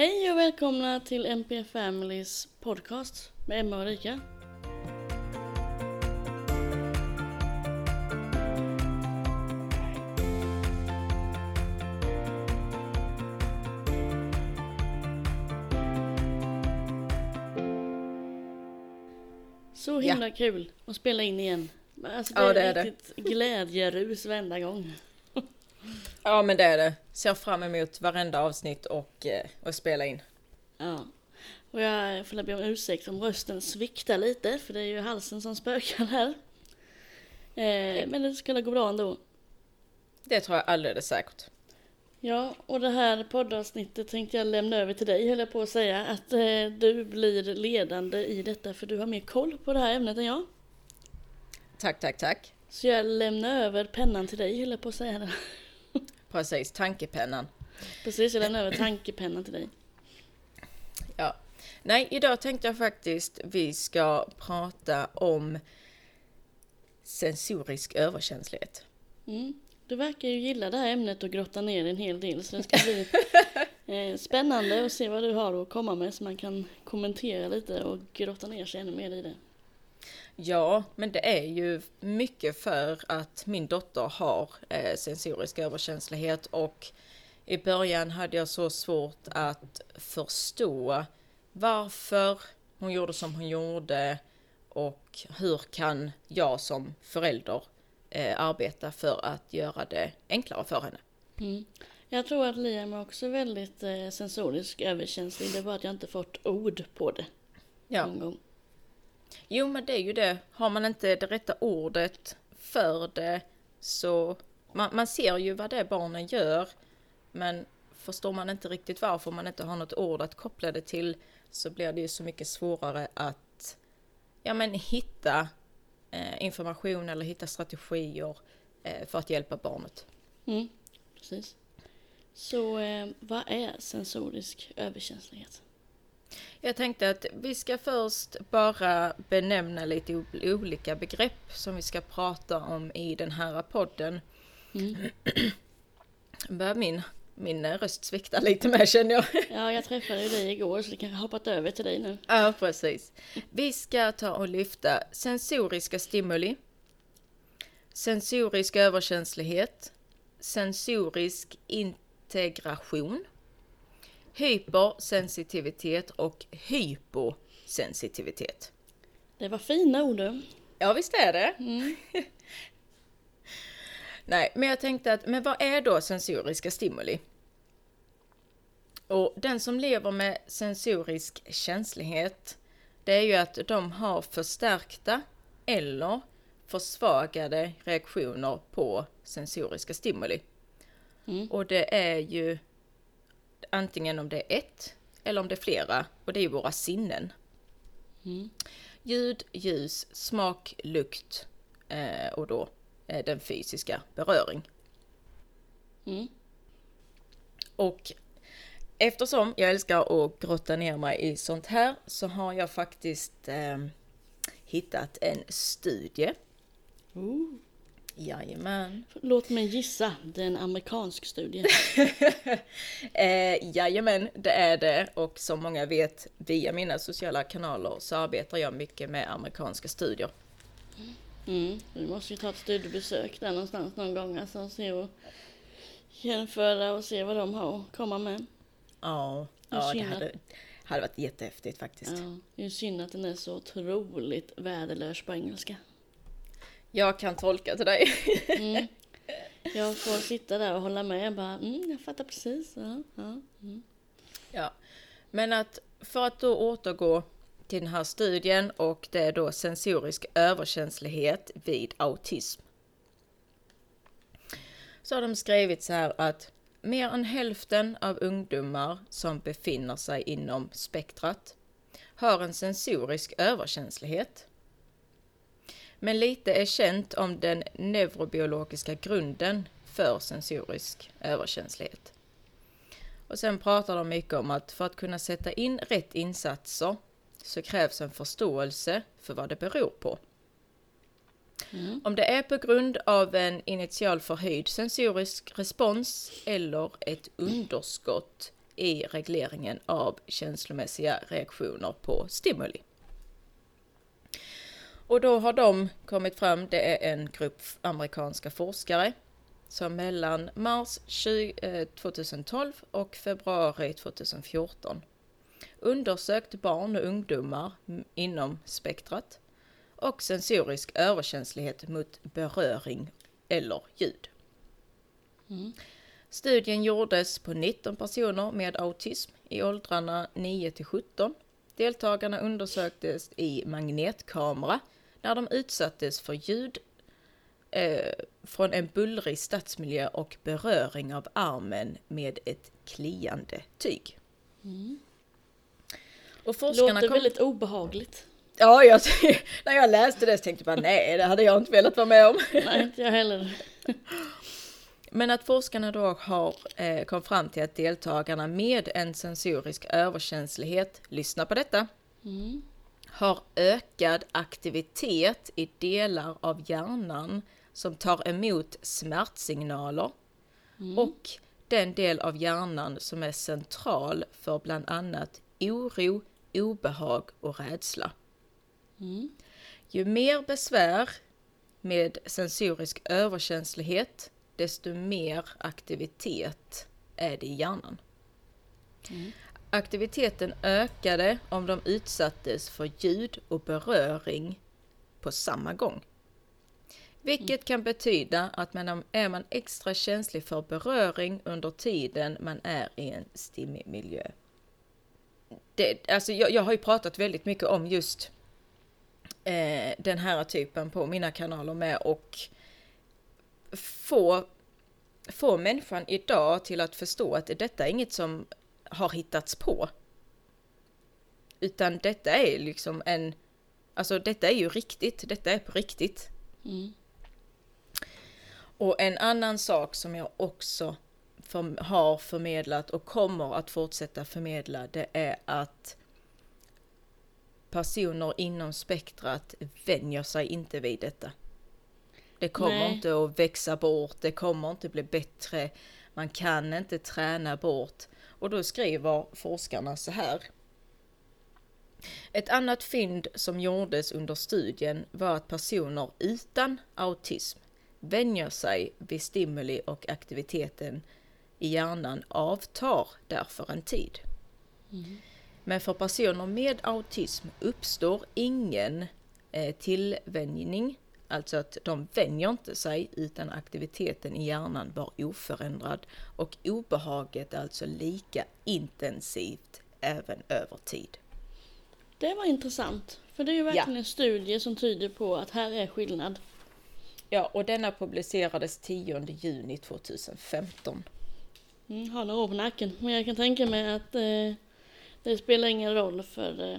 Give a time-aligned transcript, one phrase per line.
[0.00, 4.20] Hej och välkomna till MP Families podcast med Emma och Rika.
[19.74, 21.68] Så himla kul att spela in igen.
[22.04, 22.82] Alltså det, Ja, är det är det.
[22.82, 24.92] riktigt glädjerus varenda gång.
[26.22, 26.94] Ja men det är det.
[27.12, 30.22] Ser fram emot varenda avsnitt och, eh, och spela in.
[30.78, 31.06] Ja.
[31.70, 35.42] Och jag får be om ursäkt om rösten sviktar lite, för det är ju halsen
[35.42, 36.34] som spökar här.
[37.54, 39.16] Eh, men det skulle gå bra ändå.
[40.24, 41.44] Det tror jag alldeles säkert.
[42.20, 45.68] Ja, och det här poddavsnittet tänkte jag lämna över till dig, höll jag på att
[45.68, 46.06] säga.
[46.06, 49.94] Att eh, du blir ledande i detta, för du har mer koll på det här
[49.94, 50.46] ämnet än jag.
[51.78, 52.54] Tack, tack, tack.
[52.68, 55.30] Så jag lämnar över pennan till dig, höll jag på att säga.
[56.30, 57.46] Precis, tankepennan.
[58.04, 59.68] Precis, jag lämnar över tankepennan till dig.
[61.16, 61.36] Ja.
[61.82, 65.58] Nej, idag tänkte jag faktiskt vi ska prata om
[67.02, 68.84] sensorisk överkänslighet.
[69.26, 69.60] Mm.
[69.86, 72.62] Du verkar ju gilla det här ämnet och grotta ner en hel del så det
[72.62, 73.06] ska bli
[74.10, 77.84] eh, spännande att se vad du har att komma med så man kan kommentera lite
[77.84, 79.34] och grotta ner sig ännu mer i det.
[80.42, 86.86] Ja, men det är ju mycket för att min dotter har eh, sensorisk överkänslighet och
[87.46, 91.04] i början hade jag så svårt att förstå
[91.52, 92.40] varför
[92.78, 94.18] hon gjorde som hon gjorde
[94.68, 97.62] och hur kan jag som förälder
[98.10, 100.98] eh, arbeta för att göra det enklare för henne.
[101.38, 101.64] Mm.
[102.08, 105.52] Jag tror att Liam är också väldigt eh, sensorisk överkänslig.
[105.52, 107.24] Det är bara att jag inte fått ord på det
[107.88, 108.06] Ja.
[108.06, 108.38] någon gång.
[109.48, 110.38] Jo, men det är ju det.
[110.52, 113.40] Har man inte det rätta ordet för det
[113.80, 114.36] så
[114.72, 116.68] man, man ser ju vad det är barnen gör.
[117.32, 121.16] Men förstår man inte riktigt varför man inte har något ord att koppla det till
[121.50, 123.76] så blir det ju så mycket svårare att
[124.42, 125.48] ja, men hitta
[126.10, 128.38] eh, information eller hitta strategier
[128.82, 130.06] eh, för att hjälpa barnet.
[130.46, 130.68] Mm.
[131.14, 131.56] Precis.
[132.34, 135.62] Så eh, vad är sensorisk överkänslighet?
[136.60, 142.58] Jag tänkte att vi ska först bara benämna lite olika begrepp som vi ska prata
[142.58, 144.20] om i den här podden.
[144.74, 144.96] Mm.
[146.48, 147.02] Börjar min,
[147.34, 149.24] min röst svikta lite med känner jag.
[149.50, 152.18] Ja, jag träffade dig igår så det kanske hoppat över till dig nu.
[152.26, 153.12] Ja, precis.
[153.50, 156.56] Vi ska ta och lyfta sensoriska stimuli,
[157.92, 159.92] sensorisk överkänslighet,
[160.40, 163.24] sensorisk integration,
[164.34, 168.72] hypersensitivitet och hyposensitivitet.
[169.38, 170.42] Det var fina ord du.
[170.78, 171.54] Ja, visst är det.
[171.58, 171.96] Mm.
[174.24, 177.20] Nej, men jag tänkte att, men vad är då sensoriska stimuli?
[179.06, 182.58] Och den som lever med sensorisk känslighet,
[183.04, 185.22] det är ju att de har förstärkta
[185.66, 186.20] eller
[186.66, 190.40] försvagade reaktioner på sensoriska stimuli.
[191.26, 191.50] Mm.
[191.50, 192.58] Och det är ju
[193.70, 194.94] antingen om det är ett
[195.24, 197.32] eller om det är flera, och det är våra sinnen.
[198.24, 198.50] Mm.
[199.02, 201.46] Ljud, ljus, smak, lukt
[201.88, 202.68] eh, och då
[203.06, 204.70] eh, den fysiska beröring.
[206.04, 206.28] Mm.
[207.76, 208.12] Och
[208.98, 213.78] eftersom jag älskar att grotta ner mig i sånt här så har jag faktiskt eh,
[214.64, 216.32] hittat en studie.
[217.14, 217.54] Ooh.
[218.20, 219.04] Jajamän.
[219.22, 221.64] Låt mig gissa, det är en amerikansk studie.
[223.12, 225.08] Eh, jajamän, det är det.
[225.14, 230.30] Och som många vet via mina sociala kanaler så arbetar jag mycket med amerikanska studier.
[231.46, 231.80] Mm.
[231.94, 235.08] Vi måste ju ta ett studiebesök där någonstans någon gång alltså, och se och
[236.10, 238.46] jämföra och se vad de har att komma med.
[239.00, 240.32] Ja, ja det hade,
[240.84, 242.18] hade varit jättehäftigt faktiskt.
[242.18, 245.76] Ja, det är synd att den är så otroligt värdelös på engelska.
[246.90, 248.08] Jag kan tolka till dig.
[248.48, 248.86] Mm.
[249.74, 252.72] Jag får sitta där och hålla med bara, mm, jag fattar precis.
[252.76, 253.82] Ja, ja, mm.
[254.50, 254.72] Ja,
[255.30, 257.22] men att för att då återgå
[257.66, 262.62] till den här studien och det är då sensorisk överkänslighet vid autism.
[265.02, 266.52] Så har de skrivit så här att
[266.82, 271.56] mer än hälften av ungdomar som befinner sig inom spektrat
[272.14, 274.46] har en sensorisk överkänslighet.
[276.02, 282.12] Men lite är känt om den neurobiologiska grunden för sensorisk överkänslighet.
[283.28, 286.96] Och sen pratar de mycket om att för att kunna sätta in rätt insatser
[287.42, 290.18] så krävs en förståelse för vad det beror på.
[291.70, 292.00] Mm.
[292.04, 299.02] Om det är på grund av en initial förhöjd sensorisk respons eller ett underskott i
[299.02, 302.80] regleringen av känslomässiga reaktioner på stimuli.
[305.10, 309.12] Och då har de kommit fram, det är en grupp amerikanska forskare
[309.68, 310.98] som mellan mars
[312.02, 315.02] 2012 eh, och februari 2014
[315.78, 317.72] undersökt barn och ungdomar
[318.14, 319.40] inom spektrat
[319.96, 323.10] och sensorisk överkänslighet mot beröring
[323.48, 324.28] eller ljud.
[325.48, 325.72] Mm.
[326.28, 331.34] Studien gjordes på 19 personer med autism i åldrarna 9 till 17.
[331.76, 334.80] Deltagarna undersöktes i magnetkamera
[335.22, 336.78] när de utsattes för ljud
[337.70, 338.12] eh,
[338.42, 344.18] från en bullrig stadsmiljö och beröring av armen med ett kliande tyg.
[344.64, 345.00] Mm.
[346.44, 347.14] Och forskarna Låter kom...
[347.14, 348.26] väldigt obehagligt.
[348.56, 349.00] Ja, jag,
[349.64, 352.06] när jag läste det så tänkte jag bara nej, det hade jag inte velat vara
[352.06, 352.38] med om.
[352.52, 353.56] Nej, inte jag heller.
[355.10, 361.00] Men att forskarna då har eh, kom fram till att deltagarna med en sensorisk överkänslighet,
[361.08, 361.86] lyssna på detta,
[362.24, 362.62] mm.
[363.20, 370.12] Har ökad aktivitet i delar av hjärnan som tar emot smärtsignaler
[370.78, 370.98] mm.
[370.98, 371.30] och
[371.68, 376.22] den del av hjärnan som är central för bland annat oro,
[376.54, 378.12] obehag och rädsla.
[379.00, 379.30] Mm.
[379.90, 381.10] Ju mer besvär
[381.80, 388.00] med sensorisk överkänslighet, desto mer aktivitet är det i hjärnan.
[389.10, 389.32] Mm.
[389.70, 394.60] Aktiviteten ökade om de utsattes för ljud och beröring
[395.20, 396.00] på samma gång.
[397.22, 402.88] Vilket kan betyda att man är man extra känslig för beröring under tiden man är
[402.96, 404.22] i en stimmig miljö.
[405.74, 408.30] Det, alltså jag, jag har ju pratat väldigt mycket om just
[409.44, 412.38] eh, den här typen på mina kanaler med och
[413.72, 414.46] få,
[415.28, 418.46] få människan idag till att förstå att detta är inget som
[418.90, 419.88] har hittats på.
[421.60, 423.34] Utan detta är liksom en,
[423.94, 426.28] alltså detta är ju riktigt, detta är på riktigt.
[426.64, 426.92] Mm.
[428.78, 430.96] Och en annan sak som jag också
[431.42, 435.96] för, har förmedlat och kommer att fortsätta förmedla det är att
[437.70, 439.54] personer inom spektrat
[439.84, 441.32] vänjer sig inte vid detta.
[442.38, 442.94] Det kommer Nej.
[442.94, 445.70] inte att växa bort, det kommer inte bli bättre,
[446.14, 448.04] man kan inte träna bort.
[448.40, 450.42] Och då skriver forskarna så här.
[452.32, 457.58] Ett annat fynd som gjordes under studien var att personer utan autism
[458.00, 461.02] vänjer sig vid stimuli och aktiviteten
[461.58, 464.18] i hjärnan avtar därför en tid.
[464.92, 465.16] Mm.
[465.64, 469.06] Men för personer med autism uppstår ingen
[469.52, 470.98] eh, tillvänjning,
[471.30, 476.06] alltså att de vänjer inte sig utan aktiviteten i hjärnan var oförändrad
[476.36, 481.18] och obehaget är alltså lika intensivt även över tid.
[482.18, 483.98] Det var intressant, för det är ju verkligen ja.
[483.98, 486.38] en studie som tyder på att här är skillnad.
[487.30, 491.02] Ja, och denna publicerades 10 juni 2015.
[491.88, 494.54] Mm, har några år på nacken, men jag kan tänka mig att eh,
[495.22, 496.78] det spelar ingen roll för eh,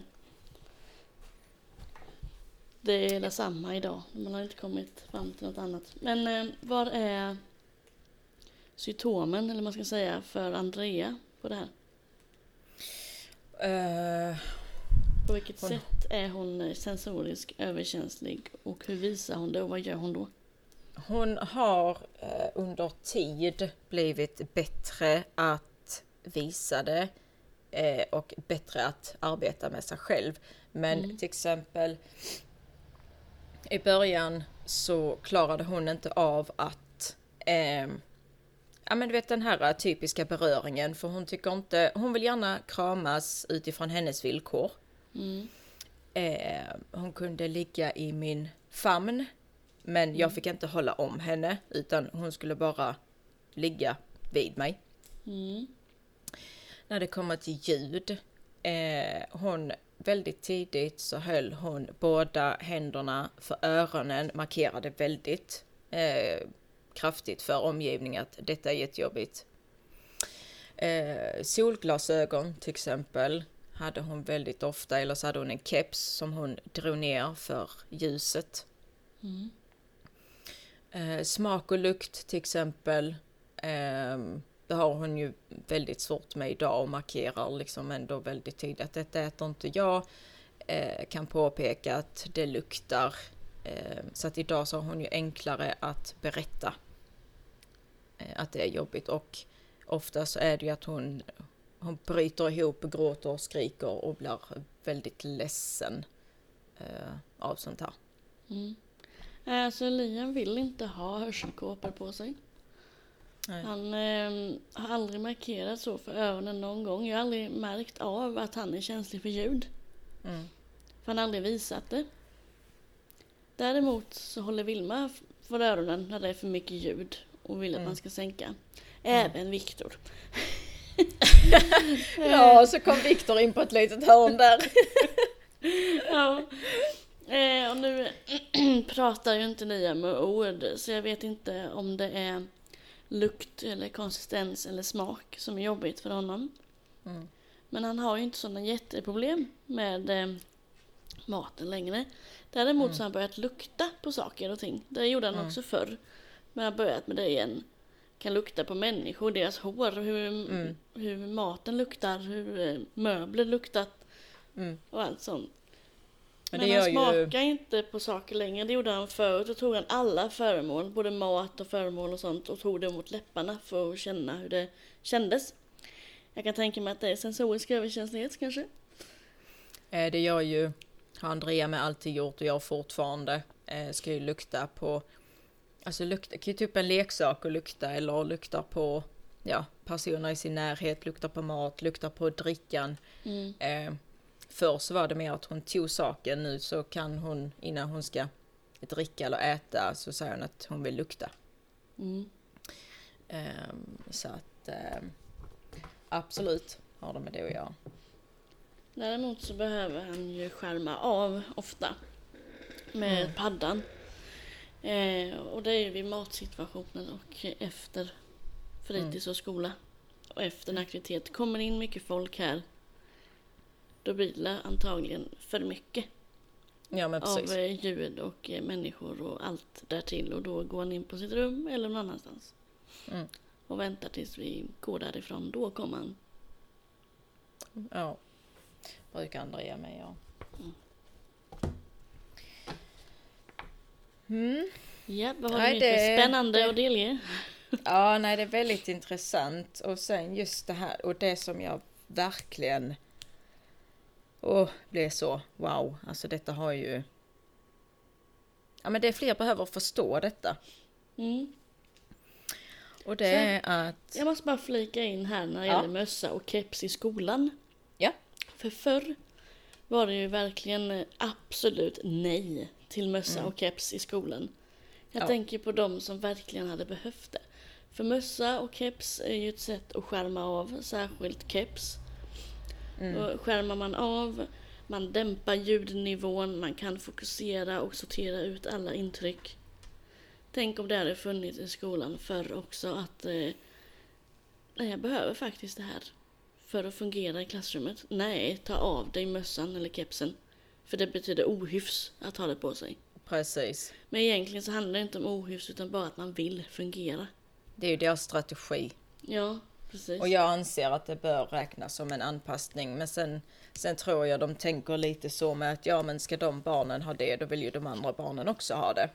[2.81, 4.01] det är detsamma idag.
[4.11, 5.83] Man har inte kommit fram till något annat.
[5.99, 7.37] Men eh, vad är
[8.75, 11.67] symptomen, eller man ska säga, för Andrea på det här?
[13.63, 14.37] Uh,
[15.27, 15.69] på vilket hon...
[15.69, 20.27] sätt är hon sensorisk överkänslig och hur visar hon det och vad gör hon då?
[21.07, 27.07] Hon har eh, under tid blivit bättre att visa det
[27.71, 30.39] eh, och bättre att arbeta med sig själv.
[30.71, 31.17] Men mm.
[31.17, 31.97] till exempel
[33.69, 37.87] i början så klarade hon inte av att eh,
[38.91, 42.59] Ja men du vet den här typiska beröringen för hon tycker inte, hon vill gärna
[42.67, 44.71] kramas utifrån hennes villkor.
[45.15, 45.47] Mm.
[46.13, 49.25] Eh, hon kunde ligga i min famn
[49.81, 50.35] men jag mm.
[50.35, 52.95] fick inte hålla om henne utan hon skulle bara
[53.53, 53.97] ligga
[54.31, 54.79] vid mig.
[55.25, 55.67] Mm.
[56.87, 58.17] När det kommer till ljud,
[58.63, 66.47] eh, hon väldigt tidigt så höll hon båda händerna för öronen, markerade väldigt eh,
[66.93, 69.45] kraftigt för omgivningen att detta är jättejobbigt.
[70.75, 73.43] Eh, solglasögon till exempel
[73.73, 77.69] hade hon väldigt ofta eller så hade hon en keps som hon drog ner för
[77.89, 78.65] ljuset.
[79.23, 79.49] Mm.
[80.91, 83.15] Eh, smak och lukt till exempel.
[83.57, 84.17] Eh,
[84.71, 85.33] det har hon ju
[85.67, 90.05] väldigt svårt med idag och markerar liksom ändå väldigt tydligt att detta äter inte jag.
[90.67, 93.15] Eh, kan påpeka att det luktar.
[93.63, 96.73] Eh, så att idag så har hon ju enklare att berätta
[98.17, 99.37] eh, att det är jobbigt och
[99.85, 101.23] ofta så är det ju att hon
[101.79, 104.39] hon bryter ihop, gråter och skriker och blir
[104.83, 106.05] väldigt ledsen
[106.77, 107.93] eh, av sånt här.
[108.49, 108.75] Mm.
[109.45, 112.33] Alltså Liam vill inte ha hörselkåpor på sig.
[113.47, 113.63] Nej.
[113.63, 117.07] Han eh, har aldrig markerat så för öronen någon gång.
[117.07, 119.67] Jag har aldrig märkt av att han är känslig för ljud.
[120.23, 120.49] Mm.
[121.03, 122.03] För han har aldrig visat det.
[123.55, 125.09] Däremot så håller Vilma
[125.47, 127.89] för öronen när det är för mycket ljud och vill att Mm.
[127.89, 128.55] man ska sänka.
[129.03, 129.97] Även Viktor.
[132.17, 134.59] Ja, så kom Viktor in på ett litet hörn där.
[136.11, 136.37] Ja.
[137.35, 138.07] Eh, och nu
[138.87, 142.47] pratar ju inte Liam med ord så jag vet inte om det är
[143.11, 146.49] lukt eller konsistens eller smak som är jobbigt för honom.
[147.05, 147.27] Mm.
[147.69, 150.35] Men han har ju inte sådana jätteproblem med eh,
[151.25, 152.05] maten längre.
[152.51, 154.83] Däremot så har han börjat lukta på saker och ting.
[154.89, 155.47] Det gjorde han Mm.
[155.47, 155.97] också förr.
[156.53, 157.63] Men han har börjat med det igen.
[158.17, 160.77] Kan lukta på människor, deras hår, hur, Mm.
[160.93, 164.05] hur maten luktar, hur eh, möbler luktat
[164.55, 164.77] Mm.
[164.89, 165.51] och allt sånt.
[166.51, 166.91] Men Men, han gör ju-
[167.25, 168.65] smakar inte på saker längre.
[168.65, 169.47] Det gjorde han förut.
[169.47, 173.11] Då tog han alla föremål, både mat och föremål och sånt och tog det mot
[173.11, 174.67] läpparna för att känna hur det
[175.01, 175.53] kändes.
[176.33, 178.61] Jag kan tänka mig att det är sensorisk överkänslighet kanske.
[179.91, 180.71] Eh, Det gör ju
[181.19, 183.43] Andrea med alltid gjort och gör fortfarande.
[183.65, 185.01] Eh, Ska ju lukta på,
[185.83, 189.03] alltså lukta, kan ju typ en leksak och lukta eller luktar på,
[189.43, 192.97] ja, personer i sin närhet, luktar på mat, luktar på drickan.
[193.23, 193.53] Mm.
[193.59, 193.93] Eh,
[194.51, 198.03] förr så var det mer att hon tog saken, nu så kan hon innan hon
[198.03, 198.27] ska
[198.79, 201.29] dricka eller äta så säger hon att hon vill lukta.
[201.99, 202.29] Mm.
[203.27, 203.73] Eh,
[204.09, 205.03] så att eh,
[206.09, 207.73] absolut har det med det att göra.
[208.93, 211.95] Däremot så behöver han ju skärma av ofta
[212.91, 213.33] med Mm.
[213.35, 213.81] paddan.
[214.81, 218.13] Eh, och det är ju vid matsituationen och efter
[218.87, 219.71] fritids och skola.
[220.33, 221.33] Och efter en aktivitet.
[221.33, 222.61] Kommer in mycket folk här
[224.03, 226.05] då blir det antagligen för mycket
[226.89, 230.33] Ja men av eh, ljud och eh, människor och allt därtill.
[230.33, 232.53] Och då går han in på sitt rum eller någon annanstans.
[233.11, 233.27] Mm.
[233.67, 235.51] Och väntar tills vi går därifrån.
[235.51, 236.15] Då kommer han.
[237.91, 238.17] Ja.
[239.11, 240.15] Brukar Andrea med ja.
[244.29, 244.69] Mm.
[245.05, 247.17] Ja, vad har Nej, du för det- spännande det- att delge?
[247.85, 249.79] Ja, nej det är väldigt intressant.
[249.79, 252.95] Och sen just det här och det som jag verkligen
[254.41, 255.95] Åh, blev så wow.
[256.07, 257.03] Alltså detta har ju
[258.83, 260.57] Ja men det fler behöver förstå detta.
[261.17, 261.53] Mm.
[263.05, 265.73] Och det är att Jag måste bara flika in här när det Ja.
[265.73, 267.49] gäller mössa och keps i skolan.
[267.97, 268.11] Ja.
[268.57, 269.15] För förr
[269.87, 273.51] var det ju verkligen eh, absolut nej till mössa Mm.
[273.51, 274.49] och keps i skolan.
[275.11, 275.27] Jag Ja.
[275.27, 277.41] tänker på de som verkligen hade behövt det.
[277.93, 281.95] För mössa och keps är ju ett sätt att skärma av, särskilt keps.
[283.01, 284.45] Mm, Och skärmar man av,
[284.87, 289.57] man dämpar ljudnivån, man kan fokusera och sortera ut alla intryck.
[290.51, 293.49] Tänk om det hade funnits i skolan förr också att eh,
[294.75, 296.03] nej, jag behöver faktiskt det här
[296.65, 298.05] för att fungera i klassrummet.
[298.09, 300.33] Nej, ta av dig mössan eller kepsen.
[300.85, 302.97] För det betyder ohyfs att ha det på sig.
[303.25, 303.93] precis.
[304.09, 307.27] Men egentligen så handlar det inte om ohyfs utan bara att man vill fungera.
[307.75, 308.91] Det är ju deras strategi.
[309.21, 309.59] Ja,
[309.91, 310.21] precis.
[310.21, 312.97] Och jag anser att det bör räknas som en anpassning.
[312.97, 313.41] Men sen,
[313.73, 317.13] sen tror jag de tänker lite så med att ja men ska de barnen ha
[317.13, 319.09] det då vill ju de andra barnen också ha det.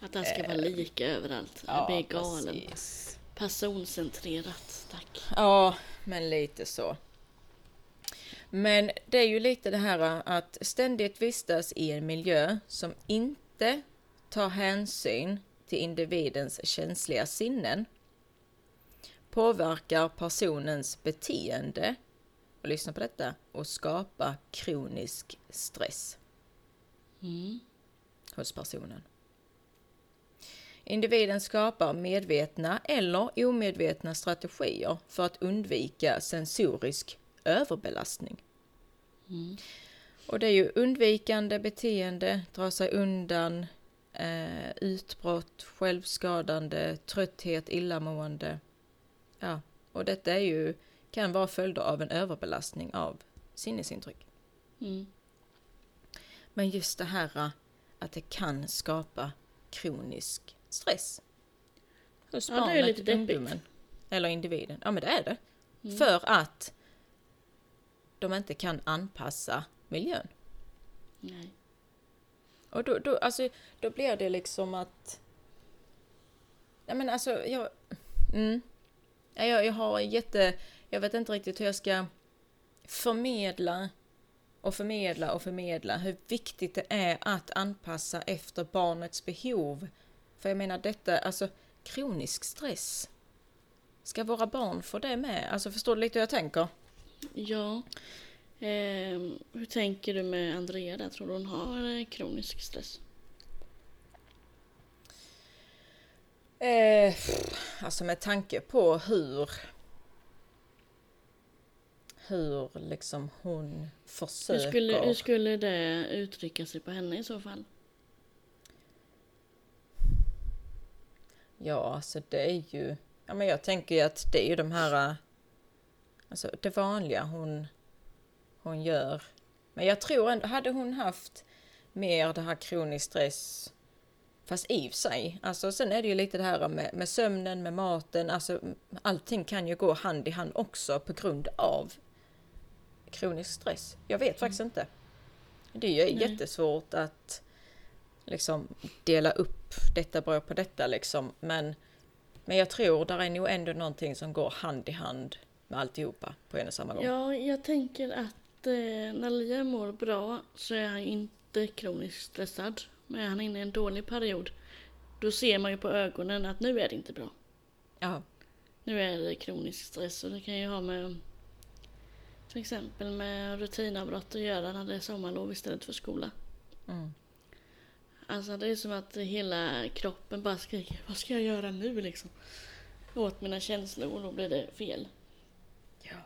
[0.00, 1.64] Att det ska vara lika överallt.
[1.66, 2.60] jag blir galen.
[2.70, 3.18] precis.
[3.34, 5.20] Personcentrerat, tack.
[5.36, 5.74] Ja,
[6.04, 6.96] men lite så.
[8.50, 13.82] Men det är ju lite det här att ständigt vistas i en miljö som inte
[14.30, 17.84] tar hänsyn till individens känsliga sinnen
[19.34, 21.94] påverkar personens beteende
[22.62, 26.18] och lyssna på detta och skapar kronisk stress
[27.22, 27.60] Mm.
[28.34, 29.02] hos personen.
[30.84, 38.42] Individen skapar medvetna eller omedvetna strategier för att undvika sensorisk överbelastning.
[39.28, 39.56] Mm.
[40.26, 43.66] Och det är ju undvikande beteende, dra sig undan,
[44.12, 48.60] eh, utbrott, självskadande, trötthet, illamående.
[49.38, 49.60] Ja,
[49.92, 50.74] och detta är ju,
[51.10, 53.22] kan vara följder av en överbelastning av
[53.54, 54.26] sinnesintryck.
[54.80, 55.06] Mm.
[56.54, 57.48] Men just det här eh,
[57.98, 59.32] att det kan skapa
[59.70, 61.20] kronisk stress.
[62.32, 63.60] Hos Ja, det är barnet, lite ungdomen
[64.10, 64.80] eller individen.
[64.84, 65.36] Ja men det är det.
[65.82, 65.96] Mm.
[65.96, 66.72] För att
[68.18, 70.28] de inte kan anpassa miljön.
[71.20, 71.50] Nej.
[72.70, 73.48] Och då, då, alltså,
[73.80, 75.20] då blir det liksom att...
[76.86, 77.68] Nej men alltså, jag...
[78.32, 78.60] Mm.
[79.34, 80.54] Jag, jag har jätte...
[80.90, 82.06] jag vet inte riktigt hur jag ska
[82.84, 83.88] förmedla
[84.60, 89.88] och förmedla och förmedla hur viktigt det är att anpassa efter barnets behov.
[90.38, 91.48] För jag menar detta, alltså
[91.82, 93.10] kronisk stress.
[94.02, 95.48] Ska våra barn få det med?
[95.52, 96.68] Alltså förstår du lite hur jag tänker?
[97.34, 97.82] Ja.
[98.60, 99.20] Eh,
[99.52, 101.08] hur tänker du med Andrea där?
[101.08, 103.00] Tror du hon har eh, kronisk stress?
[106.64, 107.14] Eh,
[107.80, 109.50] alltså med tanke på hur
[112.26, 114.62] hur liksom hon försöker.
[114.62, 117.64] Hur skulle, hur skulle det uttrycka sig på henne i så fall?
[121.58, 122.96] Ja, alltså det är ju...
[123.26, 125.16] Ja, men jag tänker ju att det är ju de här...
[126.28, 127.66] Alltså det vanliga hon,
[128.58, 129.22] hon gör.
[129.74, 131.44] Men jag tror ändå, hade hon haft
[131.92, 133.72] mer det här kronisk stress
[134.46, 137.72] Fast i sig, alltså sen är det ju lite det här med, med sömnen, med
[137.72, 138.60] maten, alltså
[139.02, 141.92] allting kan ju gå hand i hand också på grund av
[143.10, 143.96] kronisk stress.
[144.08, 144.66] Jag vet faktiskt mm.
[144.66, 144.86] inte.
[145.72, 146.30] Det är ju Nej.
[146.30, 147.42] jättesvårt att
[148.24, 148.68] liksom
[149.04, 151.32] dela upp detta beror på detta liksom.
[151.40, 151.74] Men,
[152.44, 155.36] men jag tror där är nog ändå någonting som går hand i hand
[155.68, 157.04] med alltihopa på en och samma gång.
[157.04, 158.72] Ja, jag tänker att eh,
[159.20, 162.82] när Lia mår bra så är han inte kroniskt stressad.
[163.06, 164.50] Men är han inne i en dålig period
[165.20, 167.30] då ser man ju på ögonen att nu är det inte bra.
[167.98, 168.22] Ja.
[168.84, 171.16] Nu är det kronisk stress och det kan ju ha med
[172.48, 176.30] till exempel med rutinavbrott att göra när det är sommarlov istället för skola.
[176.88, 177.14] Mm.
[178.26, 182.30] Alltså det är som att hela kroppen bara skriker Vad ska jag göra nu liksom?
[183.14, 185.08] Åt mina känslor och då blir det fel.
[186.02, 186.16] Ja.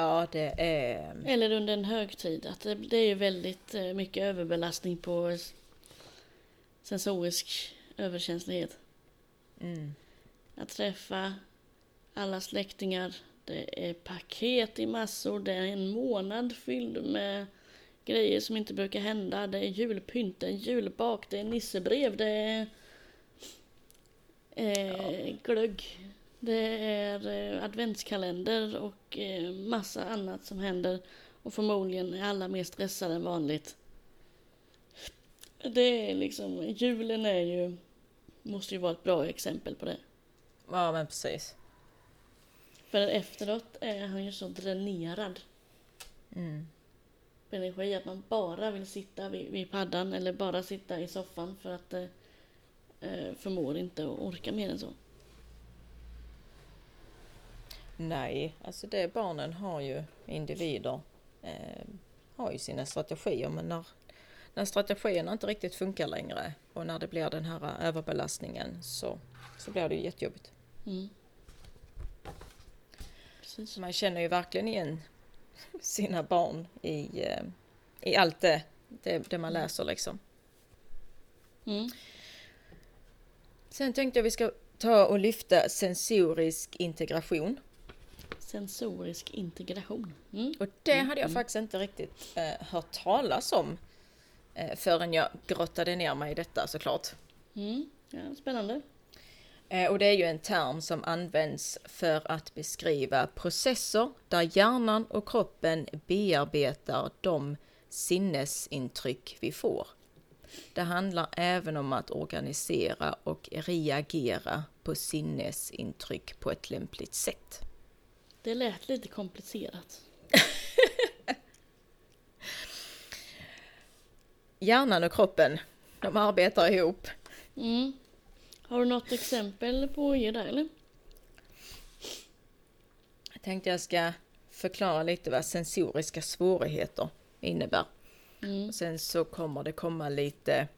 [0.00, 1.22] Ja, det är...
[1.26, 2.46] Eller under en högtid.
[2.46, 5.38] Att det, det är ju väldigt eh, mycket överbelastning på
[6.82, 8.78] sensorisk överkänslighet.
[9.60, 9.94] Mm.
[10.54, 11.34] Att träffa
[12.14, 13.16] alla släktingar.
[13.44, 15.40] Det är paket i massor.
[15.40, 17.46] Det är en månad fylld med
[18.04, 19.46] grejer som inte brukar hända.
[19.46, 22.66] Det är julpynt, det är julbak, det är nissebrev, det är
[24.50, 25.36] eh, ja.
[25.42, 25.98] glögg.
[26.40, 31.00] Det är eh, adventskalender och eh, massa annat som händer.
[31.42, 33.76] Och förmodligen är alla mer stressade än vanligt.
[35.62, 37.76] Det är liksom, julen är ju,
[38.42, 39.96] måste ju vara ett bra exempel på det.
[40.70, 41.54] Ja men precis.
[42.90, 45.40] För efteråt är han ju så dränerad.
[46.36, 46.66] Mm.
[47.50, 51.56] På energi att man bara vill sitta vid, vid paddan eller bara sitta i soffan
[51.62, 52.04] för att eh,
[53.00, 54.92] eh förmår inte och orka mer än så.
[58.00, 61.00] Nej, alltså det barnen har ju individer
[61.42, 61.84] eh,
[62.36, 63.86] har ju sina strategier men när,
[64.54, 69.18] när strategierna inte riktigt funkar längre och när det blir den här överbelastningen så,
[69.58, 70.52] så blir det ju jättejobbigt.
[70.86, 71.08] Mm.
[73.78, 75.00] Man känner ju verkligen igen
[75.80, 77.42] sina barn i, eh,
[78.00, 79.62] i allt det, det, det man mm.
[79.62, 80.18] läser liksom.
[81.64, 81.90] Mm.
[83.70, 87.60] Sen tänkte jag vi ska ta och lyfta sensorisk integration
[88.50, 90.14] sensorisk integration.
[90.32, 90.54] Mm.
[90.60, 91.34] Och det mm, hade jag mm.
[91.34, 93.78] faktiskt inte riktigt eh, hört talas om
[94.54, 97.08] eh, förrän jag grottade ner mig i detta såklart.
[97.54, 97.90] Mm.
[98.10, 98.80] Ja, spännande.
[99.68, 105.04] Eh, och det är ju en term som används för att beskriva processer där hjärnan
[105.04, 107.56] och kroppen bearbetar de
[107.88, 109.86] sinnesintryck vi får.
[110.72, 117.69] Det handlar även om att organisera och reagera på sinnesintryck på ett lämpligt sätt.
[118.42, 120.00] Det lät lite komplicerat.
[124.58, 125.58] Hjärnan och kroppen,
[126.00, 127.08] de arbetar ihop.
[127.56, 127.92] Mm.
[128.62, 130.68] Har du något exempel på att ge där eller?
[133.32, 134.12] Jag tänkte jag ska
[134.50, 137.08] förklara lite vad sensoriska svårigheter
[137.40, 137.84] innebär.
[138.42, 138.68] Mm.
[138.68, 140.68] Och sen så kommer det komma lite,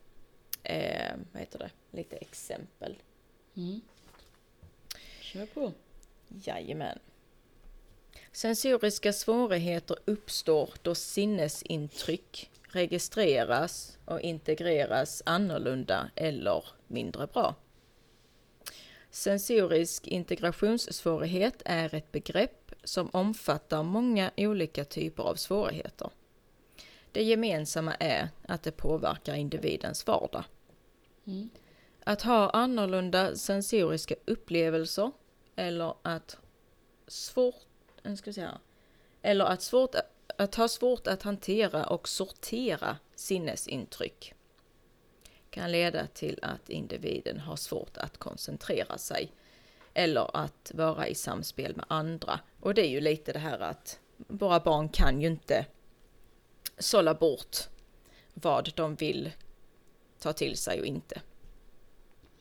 [0.62, 2.96] eh, vad heter det, lite exempel.
[3.56, 3.80] Mm.
[5.20, 5.72] Kör på.
[6.28, 6.98] Jajamän.
[8.32, 17.54] Sensoriska svårigheter uppstår då sinnesintryck registreras och integreras annorlunda eller mindre bra.
[19.10, 26.10] Sensorisk integrationssvårighet är ett begrepp som omfattar många olika typer av svårigheter.
[27.12, 30.44] Det gemensamma är att det påverkar individens vardag.
[31.24, 31.50] Mm.
[32.04, 35.12] Att ha annorlunda sensoriska upplevelser
[35.56, 36.36] eller att
[37.06, 37.71] svårt
[38.16, 38.58] ska säga,
[39.22, 39.94] eller att, svårt,
[40.38, 44.34] att ha svårt att hantera och sortera sinnesintryck
[45.50, 49.32] kan leda till att individen har svårt att koncentrera sig
[49.94, 52.40] eller att vara i samspel med andra.
[52.60, 55.66] Och det är ju lite det här att våra barn kan ju inte
[56.78, 57.56] sålla bort
[58.34, 59.32] vad de vill
[60.18, 61.20] ta till sig och inte.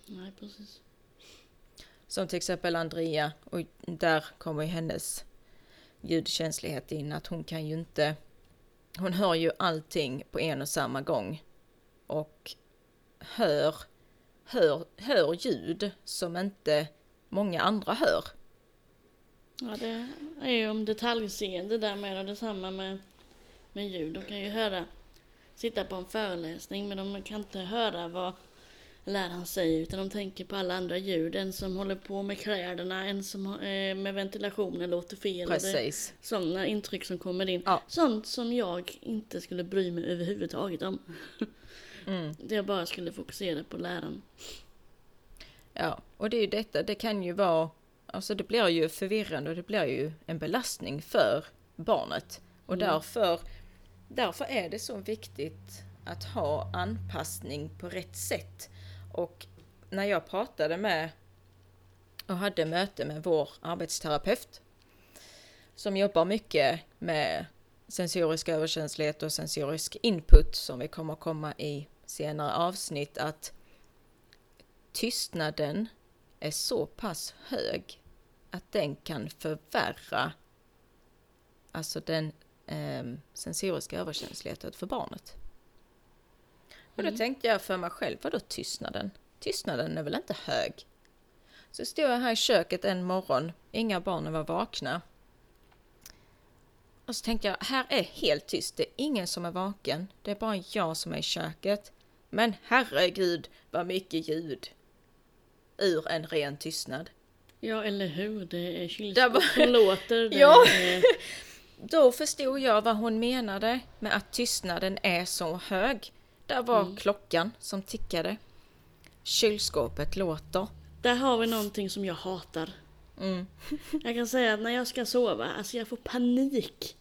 [0.05, 0.81] Nej, precis.
[2.07, 5.25] Som till exempel Andrea, och där kommer ju hennes
[6.01, 8.15] ljudkänslighet in, att hon kan ju inte...
[8.97, 11.43] Hon hör ju allting på en och samma gång.
[12.07, 12.55] Och
[13.19, 13.75] hör,
[14.45, 16.87] hör, hör ljud som inte
[17.29, 18.23] många andra hör.
[19.61, 20.07] Ja, det
[20.41, 22.97] är ju om detaljseende där med och detsamma med,
[23.73, 24.13] med ljud.
[24.13, 24.85] De kan ju höra,
[25.55, 28.33] sitta på en föreläsning men de kan inte höra vad
[29.05, 31.35] läraren säger utan de tänker på alla andra ljud.
[31.35, 35.47] En som håller på med kläderna, en som eh, med ventilationen låter fel.
[35.49, 36.13] Precis.
[36.21, 37.63] Sådana intryck som kommer in.
[37.65, 37.83] Ja.
[37.87, 40.99] Sånt som jag inte skulle bry mig överhuvudtaget om.
[42.07, 42.35] Mm.
[42.47, 44.21] Det jag bara skulle fokusera på läraren.
[45.73, 47.69] Ja, och det är ju detta, det kan ju vara,
[48.05, 52.41] alltså det blir ju förvirrande och det blir ju en belastning för barnet.
[52.65, 52.87] Och Mm.
[52.87, 53.39] därför,
[54.07, 58.69] därför är det så viktigt att ha anpassning på rätt sätt.
[59.11, 59.47] Och
[59.89, 61.09] när jag pratade med
[62.27, 64.61] och hade möte med vår arbetsterapeut
[65.75, 67.45] som jobbar mycket med
[67.87, 73.53] sensorisk överkänslighet och sensorisk input som vi kommer komma i senare avsnitt att
[74.91, 75.87] tystnaden
[76.39, 78.01] är så pass hög
[78.51, 80.31] att den kan förvärra
[81.71, 82.31] alltså den
[82.67, 85.40] eh, sensoriska överkänsligheten för barnet.
[86.95, 87.17] Och då Mm.
[87.17, 89.11] tänkte jag för mig själv, vadå tystnaden?
[89.39, 90.73] Tystnaden är väl inte hög?
[91.71, 95.01] Så stod jag här i köket en morgon, inga barnen var vakna.
[97.05, 100.31] Och så tänkte jag, här är helt tyst, det är ingen som är vaken, det
[100.31, 101.91] är bara jag som är i köket.
[102.29, 104.69] Men herregud vad mycket ljud
[105.77, 107.09] ur en ren tystnad.
[107.59, 108.45] Ja, eller hur?
[108.45, 110.29] Det är kylskåp som låter.
[110.29, 110.65] Det Ja.
[110.65, 111.03] är,
[111.83, 116.13] Då förstod jag vad hon menade med att tystnaden är så hög.
[116.51, 116.95] Där var Mm.
[116.95, 118.37] klockan som tickade.
[119.23, 120.67] Kylskåpet låter.
[121.01, 122.69] där har vi någonting som jag hatar.
[123.21, 123.47] Mm.
[124.03, 126.95] Jag kan säga att när jag ska sova, alltså jag får panik.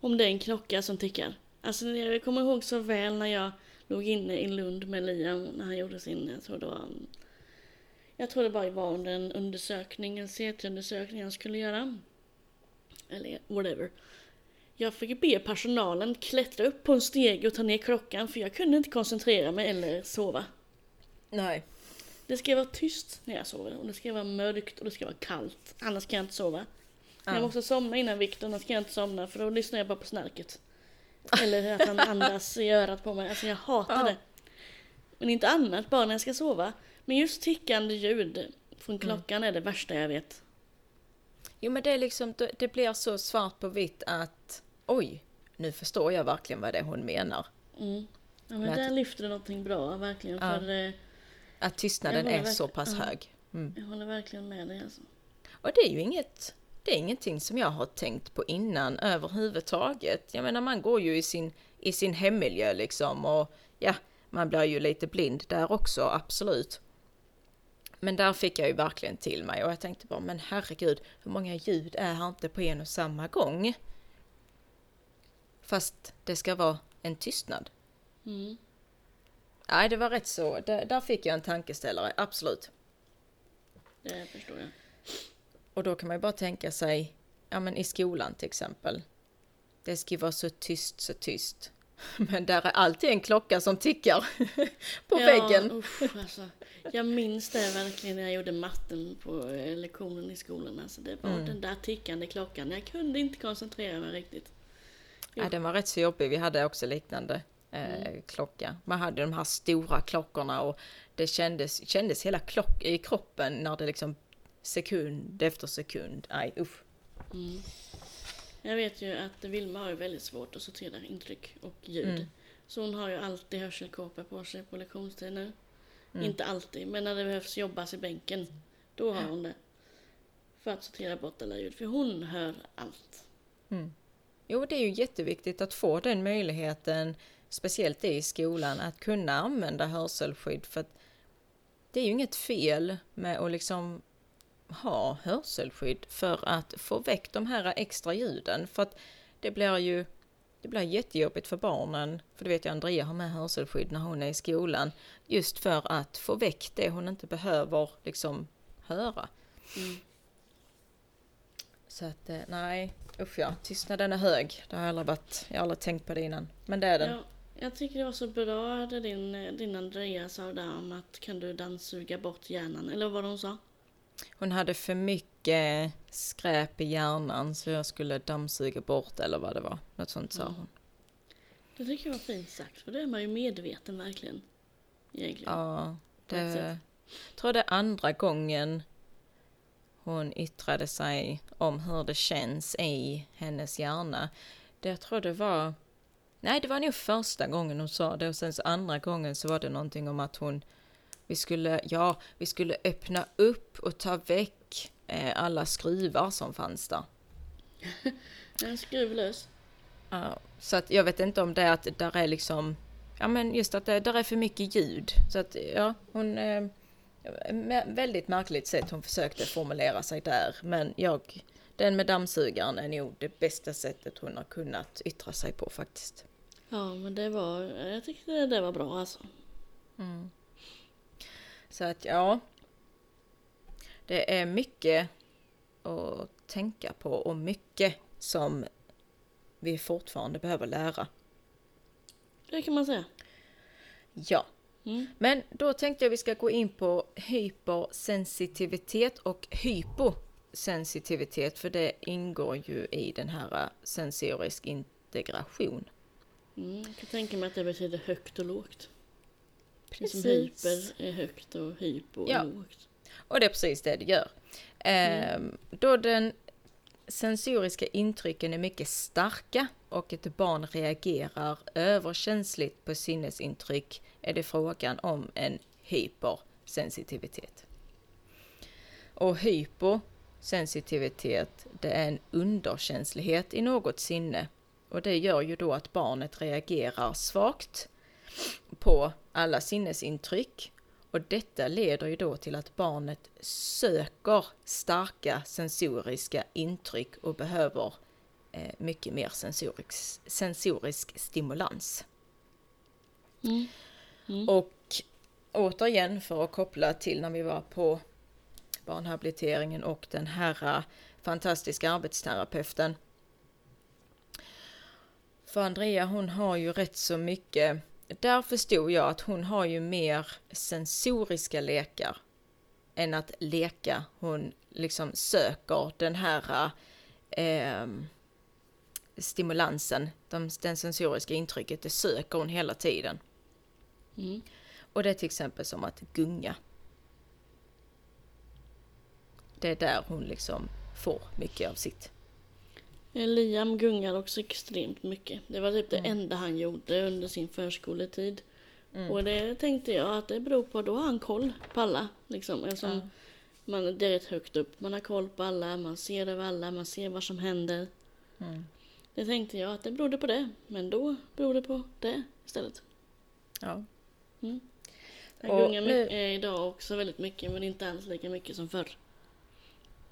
[0.00, 1.34] Om det är en klocka som tickar.
[1.60, 3.50] Alltså jag kommer ihåg så väl när jag
[3.86, 6.88] låg inne i Lund med Liam när han gjorde sin, jag tror det var
[8.16, 11.98] jag tror det bara var under en undersökning, en CT-undersökning han skulle göra.
[13.08, 13.90] Eller whatever.
[14.80, 18.54] Jag fick be personalen klättra upp på en steg och ta ner klockan för jag
[18.54, 20.44] kunde inte koncentrera mig eller sova.
[21.30, 21.62] Nej.
[22.26, 25.04] Det ska vara tyst när jag sover och det ska vara mörkt och det ska
[25.04, 25.74] vara kallt.
[25.78, 26.66] Annars kan jag inte sova.
[27.24, 27.40] Jag Ja.
[27.40, 30.06] måste somna innan Viktor, annars kan jag inte somna för då lyssnar jag bara på
[30.06, 30.60] snarket.
[31.42, 33.28] Eller att han andas i örat på mig.
[33.28, 34.02] Alltså jag hatar Ja.
[34.04, 34.16] det.
[35.18, 36.72] Men inte annat, bara när jag ska sova.
[37.04, 40.42] Men just tickande ljud från klockan är det värsta jag vet.
[41.60, 45.24] Jo men det är liksom, det blir så svart på vitt att oj,
[45.56, 47.46] nu förstår jag verkligen vad det är hon menar.
[47.78, 47.94] Mm.
[48.00, 48.06] Ja,
[48.46, 50.38] men Men att- där lyfter det någonting bra verkligen.
[50.38, 50.60] Ja.
[50.60, 50.92] För
[51.58, 53.04] Att tystnaden är så pass ja.
[53.04, 53.34] hög.
[53.54, 53.74] Mm.
[53.76, 55.00] jag håller verkligen med dig alltså.
[55.50, 60.34] Och det är ju inget, det är ingenting som jag har tänkt på innan överhuvudtaget.
[60.34, 63.94] Jag menar man går ju i sin, i sin hemmiljö liksom och ja,
[64.30, 66.80] man blir ju lite blind där också, absolut.
[68.00, 71.30] Men där fick jag ju verkligen till mig och jag tänkte bara, men herregud, hur
[71.30, 73.74] många ljud är här inte på en och samma gång?
[75.68, 77.70] Fast det ska vara en tystnad.
[78.26, 78.56] Mm.
[79.68, 80.60] Nej, det var rätt så.
[80.60, 82.70] Där, där fick jag en tankeställare, absolut.
[84.02, 84.68] Det förstår jag.
[85.74, 87.14] Och då kan man ju bara tänka sig,
[87.50, 89.02] ja men i skolan till exempel.
[89.82, 91.72] Det ska ju vara så tyst, så tyst.
[92.16, 94.28] Men där är alltid en klocka som tickar
[95.08, 95.72] på ja, väggen.
[95.72, 96.48] Usch, alltså.
[96.92, 100.80] Jag minns det verkligen när jag gjorde matten på eh, lektionen i skolan.
[100.80, 101.46] Alltså, det var Mm.
[101.46, 102.70] den där tickande klockan.
[102.70, 104.52] Jag kunde inte koncentrera mig riktigt.
[105.34, 106.30] Ja, den var rätt så jobbig.
[106.30, 108.76] Vi hade också liknande eh, klocka.
[108.84, 110.78] Man hade de här stora klockorna och
[111.14, 114.14] det kändes, kändes hela klock i kroppen när det liksom
[114.62, 116.26] sekund efter sekund.
[116.30, 116.82] Nej, usch.
[117.32, 117.60] Mm.
[118.62, 122.08] Jag vet ju att Vilma har väldigt svårt att sortera intryck och ljud.
[122.08, 122.26] Mm.
[122.66, 125.52] Så hon har ju alltid hörselkåpor på sig på lektionstid nu.
[126.12, 126.26] Mm.
[126.26, 128.46] Inte alltid, men när det behövs jobbas i bänken.
[128.94, 129.54] Då har hon det.
[130.60, 131.74] För att sortera bort alla ljud.
[131.74, 133.24] För hon hör allt.
[134.50, 137.16] Jo, det är ju jätteviktigt att få den möjligheten,
[137.48, 140.66] speciellt i skolan, att kunna använda hörselskydd.
[140.66, 140.98] För att
[141.92, 144.02] det är ju inget fel med att liksom
[144.68, 148.66] ha hörselskydd för att få väck de här extra ljuden.
[148.66, 148.98] För att
[149.40, 150.04] det blir ju
[150.60, 154.22] det blir jättejobbigt för barnen, för det vet jag Andrea har med hörselskydd när hon
[154.22, 154.92] är i skolan,
[155.26, 158.48] just för att få väck det hon inte behöver liksom
[158.86, 159.28] höra.
[159.76, 159.96] Mm.
[161.88, 164.64] Så att eh, nej, usch ja, tystnaden är hög.
[164.68, 166.48] Det har jag aldrig varit, jag har aldrig tänkt på det innan.
[166.66, 167.10] Men det är den.
[167.10, 167.22] Ja,
[167.60, 171.40] jag tycker det var så bra det din, din Andrea sa där om att kan
[171.40, 173.56] du dammsuga bort hjärnan, eller vad hon sa?
[174.38, 179.60] Hon hade för mycket skräp i hjärnan så jag skulle dammsuga bort eller vad det
[179.60, 179.78] var.
[179.96, 180.54] Något sånt sa Mm.
[180.54, 180.68] hon.
[181.76, 184.42] Det tycker jag var fint sagt, för det är man ju medveten verkligen.
[185.12, 185.52] Egentligen.
[185.52, 186.78] Ja, det sätt.
[187.36, 188.82] tror det är andra gången
[190.08, 194.28] hon yttrade sig om hur det känns i hennes hjärna.
[194.80, 195.74] Det jag tror det var,
[196.40, 199.48] nej det var nog första gången hon sa det och sen så andra gången så
[199.48, 200.64] var det någonting om att hon,
[201.26, 206.88] vi skulle, ja, vi skulle öppna upp och ta väck eh, alla skruvar som fanns
[206.88, 207.04] där.
[208.64, 209.48] En skruvlös.
[210.10, 212.76] Ja, så att jag vet inte om det är att där är liksom,
[213.18, 215.12] ja men just att det där är för mycket ljud.
[215.32, 216.66] Så att ja, hon, eh,
[217.86, 220.56] väldigt märkligt sätt hon försökte formulera sig där.
[220.62, 221.44] Men jag,
[221.76, 226.24] den med dammsugaren är nog det bästa sättet hon har kunnat yttra sig på faktiskt.
[226.68, 229.18] Ja, men det var, jag tyckte det var bra alltså.
[231.70, 232.40] Så att ja,
[234.06, 235.08] det är mycket
[235.82, 238.64] att tänka på och mycket som
[239.58, 241.06] vi fortfarande behöver lära.
[242.50, 243.04] Det kan man säga.
[244.12, 244.46] Ja.
[244.88, 245.06] Mm.
[245.18, 252.56] Men då tänkte jag vi ska gå in på hypersensitivitet och hyposensitivitet för det ingår
[252.56, 255.84] ju i den här äh, sensorisk integration.
[256.56, 258.88] Mm, jag kan tänka mig att det betyder högt och lågt.
[259.90, 260.22] Precis.
[260.22, 262.42] Som hyper är högt och hypo är Ja.
[262.42, 262.88] lågt.
[263.14, 264.30] Och det är precis det det gör.
[264.78, 266.32] Ehm, då den
[267.08, 274.98] sensoriska intrycken är mycket starka och ett barn reagerar överkänsligt på sinnesintryck är det frågan
[274.98, 277.64] om en hypersensitivitet.
[279.14, 284.48] Och hyposensitivitet det är en underkänslighet i något sinne
[284.88, 287.88] och det gör ju då att barnet reagerar svagt
[288.78, 290.72] på alla sinnesintryck
[291.10, 297.94] och detta leder ju då till att barnet söker starka sensoriska intryck och behöver
[298.78, 302.04] mycket mer sensorisk, sensorisk stimulans.
[303.42, 303.66] Mm.
[304.28, 304.48] Mm.
[304.48, 305.02] Och
[305.52, 308.00] återigen för att koppla till när vi var på
[308.84, 310.82] barnhabiliteringen och den här eh,
[311.22, 312.96] fantastiska arbetsterapeuten.
[315.46, 317.78] För Andrea hon har ju rätt så mycket,
[318.20, 322.16] där förstod jag att hon har ju mer sensoriska lekar
[322.94, 324.04] än att leka.
[324.18, 326.70] Hon liksom söker den här
[327.30, 327.86] eh,
[329.18, 333.18] stimulansen, de, den sensoriska intrycket, det söker hon hela tiden.
[334.16, 334.42] Mm.
[334.92, 336.54] Och det är till exempel som att gunga.
[339.60, 340.68] Det är där hon liksom
[341.04, 342.10] får mycket av sitt.
[343.14, 345.40] Eh, Liam gungar också extremt mycket.
[345.46, 346.10] Det var typ det Mm.
[346.10, 348.42] enda han gjorde under sin förskoletid.
[348.94, 349.10] Mm.
[349.10, 352.08] Och det tänkte jag att det beror på, då har han koll på alla.
[352.28, 353.00] Liksom, eftersom Ja.
[353.64, 354.80] man, det är rätt högt upp.
[354.80, 357.86] Man har koll på alla, man ser över alla, man ser vad som händer.
[358.38, 358.66] Mm.
[359.18, 360.48] Det tänkte jag att det berodde på det.
[360.66, 362.82] Men då beror det på det istället.
[363.60, 363.84] Ja.
[364.40, 368.56] Han Och gungar nu- mycket, eh, idag också väldigt mycket men inte alls lika mycket
[368.56, 368.96] som förr.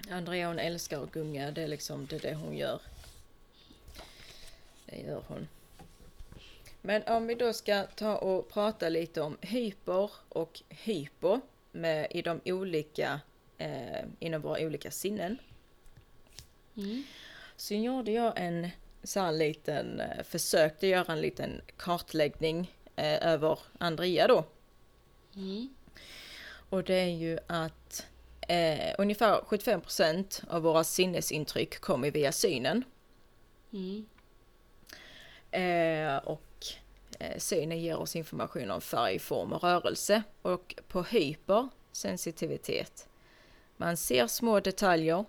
[0.09, 2.81] Andrea hon älskar att gunga, det är liksom det, det hon gör.
[4.85, 5.47] Det gör hon.
[6.81, 11.39] Men om vi då ska ta och prata lite om hyper och hypo
[11.71, 13.19] med, i de olika,
[13.57, 15.37] eh, inom våra olika sinnen.
[16.77, 17.03] Mm.
[17.57, 18.69] Så gjorde jag en
[19.07, 24.45] så här liten, eh, försökte göra en liten kartläggning eh, över Andrea då.
[25.35, 25.69] Mm.
[26.69, 28.05] Och det är ju att
[28.47, 32.83] eh, ungefär 75% av våra sinnesintryck kommer via synen.
[33.73, 34.05] Mm.
[35.51, 36.65] Eh, och
[37.19, 40.23] eh, synen ger oss information om färg, form och rörelse.
[40.41, 43.07] Och på hypersensitivitet.
[43.77, 45.25] Man ser små detaljer,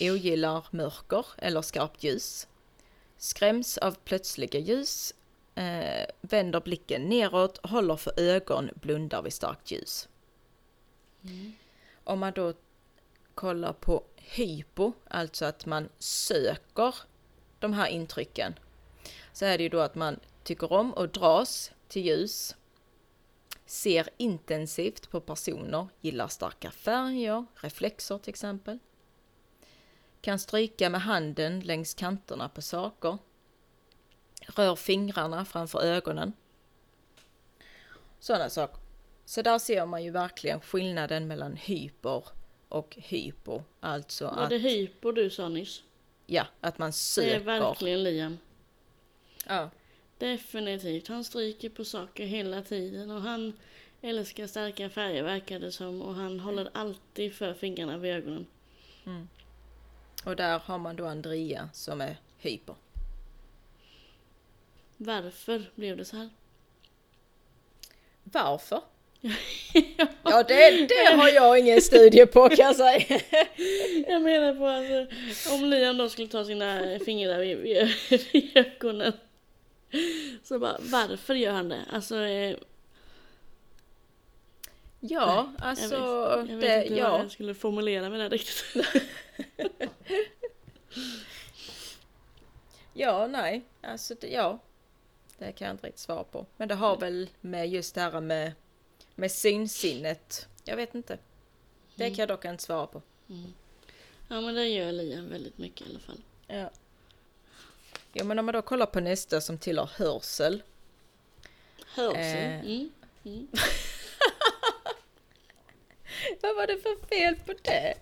[0.00, 2.48] ogillar mörker eller skarpt ljus,
[3.16, 5.14] skräms av plötsliga ljus,
[5.54, 10.08] eh, vänder blicken neråt, håller för ögon, blundar vid starkt ljus.
[12.04, 12.52] Om man då
[13.34, 16.94] kollar på hypo, alltså att man söker
[17.58, 18.58] de här intrycken,
[19.32, 22.56] så är det ju då att man tycker om och dras till ljus,
[23.66, 28.78] ser intensivt på personer, gillar starka färger, reflexer till exempel,
[30.26, 33.18] kan stryka med handen längs kanterna på saker,
[34.56, 36.32] rör fingrarna framför ögonen.
[38.18, 38.76] Sådana saker.
[39.24, 42.24] Så där ser man ju verkligen skillnaden mellan hyper
[42.68, 43.62] och hypo.
[43.80, 45.82] Alltså Var att, det hypo du sa nyss?
[46.26, 47.40] ja, att man Det är söker.
[47.40, 48.38] verkligen Liam.
[49.46, 49.70] Ja.
[50.18, 51.08] Definitivt.
[51.08, 53.52] Han stryker på saker hela tiden och han
[54.02, 58.46] älskar starka färger verkar det som och han håller alltid för fingrarna vid ögonen.
[60.26, 62.74] Och där har man då Andrea som är hyper.
[64.96, 66.30] Varför blev det så här?
[68.22, 68.80] Varför?
[70.22, 73.20] ja, det, det har jag ingen studie på kan jag säga.
[74.08, 79.12] Jag menar på alltså, om Liam då skulle ta sina fingrar vid, vid ögonen.
[80.42, 81.80] Så bara, varför gör han det?
[81.92, 82.56] Alltså, eh,
[85.00, 85.96] Ja, jag alltså,
[86.40, 87.18] vet, jag vet det, inte hur ja.
[87.18, 88.64] jag skulle formulera mig där riktigt.
[92.98, 94.58] Ja, nej, alltså det, ja.
[95.38, 96.46] Det kan jag inte riktigt svara på.
[96.56, 98.52] Men det har väl med just det här med,
[99.14, 100.48] med synsinnet.
[100.64, 101.18] Jag vet inte.
[101.94, 103.02] Det kan jag dock inte svara på.
[104.28, 106.20] Ja men det gör Liam väldigt mycket i alla fall.
[106.46, 106.70] Ja.
[108.12, 110.62] Jo, men om man då kollar på nästa som tillhör hörsel.
[111.86, 112.20] Hörsel.
[112.24, 112.86] Eh.
[113.24, 113.48] Mm.
[116.40, 117.94] Vad var det för fel på det?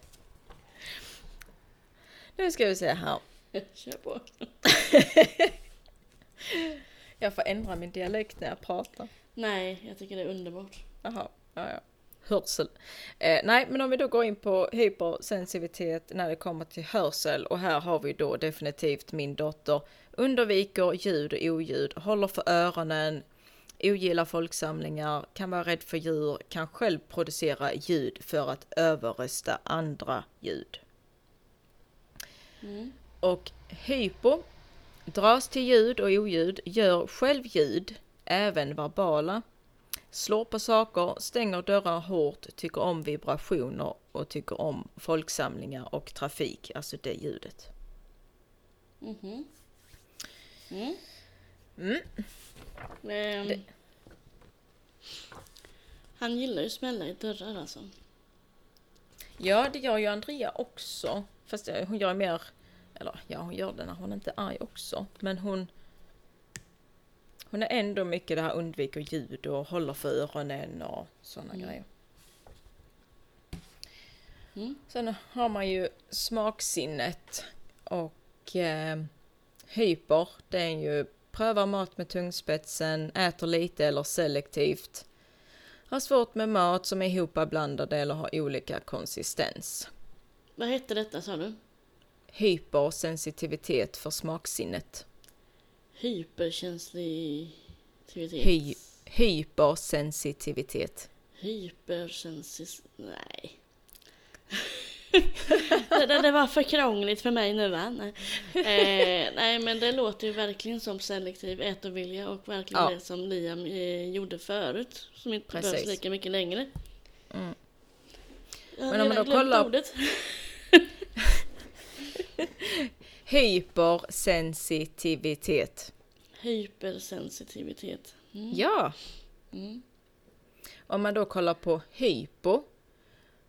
[2.37, 3.19] Nu ska vi se här.
[3.75, 4.21] Kör på.
[7.19, 9.09] Jag får ändra min dialekt när jag pratar.
[9.35, 10.77] Nej, jag tycker det är underbart.
[11.03, 11.81] Jaha, ja, ja.
[12.27, 12.69] Hörsel.
[13.19, 17.47] Eh, nej, men om vi då går in på hypersensitivitet när det kommer till hörsel
[17.47, 19.81] och här har vi då definitivt min dotter
[20.13, 23.23] undviker ljud och oljud, håller för öronen,
[23.81, 30.25] ogillar folksamlingar, kan vara rädd för djur, kan själv producera ljud för att överrösta andra
[30.41, 30.79] ljud.
[32.63, 32.93] Mm.
[33.21, 34.43] Och hypo
[35.05, 39.43] dras till ljud och oljud, gör själv ljud, även verbala,
[40.11, 46.71] slår på saker, stänger dörrar hårt, tycker om vibrationer och tycker om folksamlingar och trafik,
[46.75, 47.69] alltså det ljudet.
[48.99, 49.45] Mhm.
[50.69, 50.97] Mm.
[51.79, 52.01] Mm.
[53.09, 53.61] Ehm, Det-
[56.19, 57.81] Han gillar ju smälla i dörrar alltså.
[59.39, 61.25] Ja, det gör ju Andrea också.
[61.47, 62.43] Fast eh, hon gör mer,
[62.95, 65.07] eller ja, hon gör det när hon inte är arg också.
[65.21, 65.67] Men hon
[67.51, 71.67] hon är ändå mycket det här undviker ljud och håller för öronen och sådana Mm.
[71.67, 71.85] grejer.
[74.55, 74.75] Mm.
[74.89, 77.45] Sen har man ju smaksinnet
[77.85, 79.05] och eh,
[79.67, 80.29] hyper.
[80.49, 85.05] Det är ju prövar mat med tungspetsen, äter lite eller selektivt.
[85.87, 89.89] Har svårt med mat som är ihopblandade eller har olika konsistens.
[90.55, 91.53] Vad hette detta sa du?
[92.27, 95.07] Hypersensitivitet för smaksinnet.
[95.93, 98.47] Hyperkänsligtivitet?
[98.47, 101.11] Hy hypersensitivitet.
[101.33, 102.83] Hypersensis...
[102.97, 103.61] Nej.
[105.89, 107.91] det, det, det var för krångligt för mig nu va?
[107.91, 108.13] Nej.
[108.55, 112.91] Eh, nej men det låter ju verkligen som selektiv ätovilja och verkligen Ja.
[112.91, 115.09] det som Liam eh, gjorde förut.
[115.15, 115.73] Som inte Precis.
[115.73, 116.67] behövs lika mycket längre.
[117.35, 117.55] Mm.
[118.79, 119.95] Jag Men om man då kollar- Ordet.
[123.25, 125.93] Hypersensitivitet.
[126.41, 128.15] Hypersensitivitet.
[128.35, 128.53] Mm.
[128.55, 128.93] Ja,
[129.53, 129.83] Mm.
[130.87, 131.81] om man då kollar på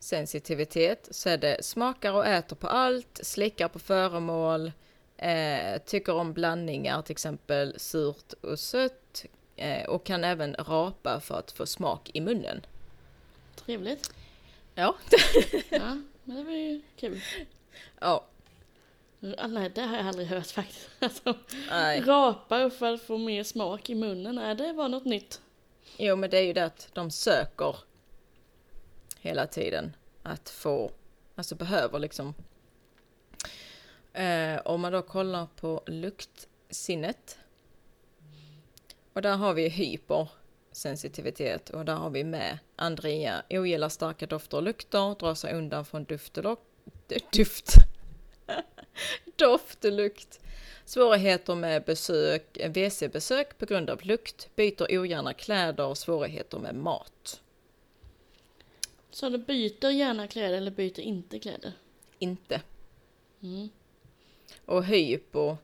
[0.00, 4.72] hyposensitivitet så är det smakar och äter på allt, slickar på föremål,
[5.16, 9.24] eh, tycker om blandningar, till exempel surt och sött
[9.56, 12.66] eh, och kan även rapa för att få smak i munnen.
[13.64, 14.10] Trevligt.
[14.74, 14.94] Ja,
[15.70, 17.20] Ja, men det var ju kul.
[18.00, 18.24] ja,
[19.48, 20.88] nej, det har jag aldrig hört faktiskt.
[21.00, 21.34] Alltså,
[21.70, 22.00] nej.
[22.00, 24.34] rapar för att få mer smak i munnen.
[24.34, 25.40] Nej, det var något nytt.
[25.98, 27.76] Jo, men det är ju det att de söker
[29.26, 30.90] hela tiden att få,
[31.34, 32.34] alltså behöver liksom.
[34.12, 37.38] Eh, om man då kollar på luktsinnet.
[39.12, 43.42] Och där har vi hypersensitivitet och där har vi med Andrea.
[43.50, 46.64] Ogillar starka dofter och lukter, drar sig undan från duft och
[47.32, 47.72] duft.
[49.36, 50.40] doft och lukt.
[50.84, 56.74] Svårigheter med besök, eh, WC-besök på grund av lukt, byter ogärna kläder och svårigheter med
[56.74, 57.40] mat.
[59.16, 61.72] Så du byter gärna kläder eller byter inte kläder?
[62.18, 62.62] Inte.
[63.42, 63.68] Mm.
[64.64, 65.56] Och hypo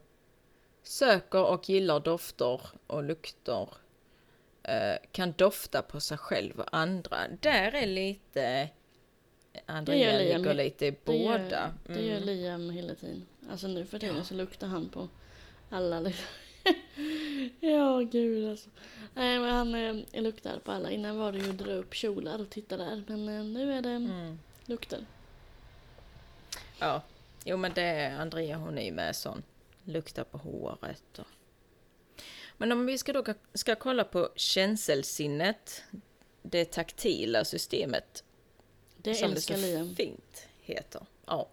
[0.82, 3.68] söker och gillar dofter och lukter.
[4.62, 7.18] Eh, kan dofta på sig själv och andra.
[7.40, 8.68] Där är lite...
[9.66, 10.42] Andrea Liam.
[10.42, 11.18] ligger lite i Det båda.
[11.28, 12.26] gör, det gör Mm.
[12.26, 13.26] Liam hela tiden.
[13.50, 15.08] Alltså nu för tiden så luktar han på
[15.70, 16.00] alla.
[17.60, 18.70] ja, gud alltså.
[19.14, 20.90] Nej, men han eh, luktar på alla.
[20.90, 23.02] Innan var det ju att dra upp kjolar och titta där.
[23.06, 24.38] Men eh, nu är det Mm.
[24.66, 25.06] lukter.
[26.78, 27.02] Ja.
[27.44, 29.42] Jo men det är Andrea hon är ju med sån.
[29.84, 31.26] Luktar på håret och...
[32.56, 35.82] Men om vi ska då ska kolla på känselsinnet.
[36.42, 38.24] Det taktila systemet.
[38.96, 39.94] Det som älskar det så Liam.
[39.94, 41.02] fint heter.
[41.26, 41.48] Ja.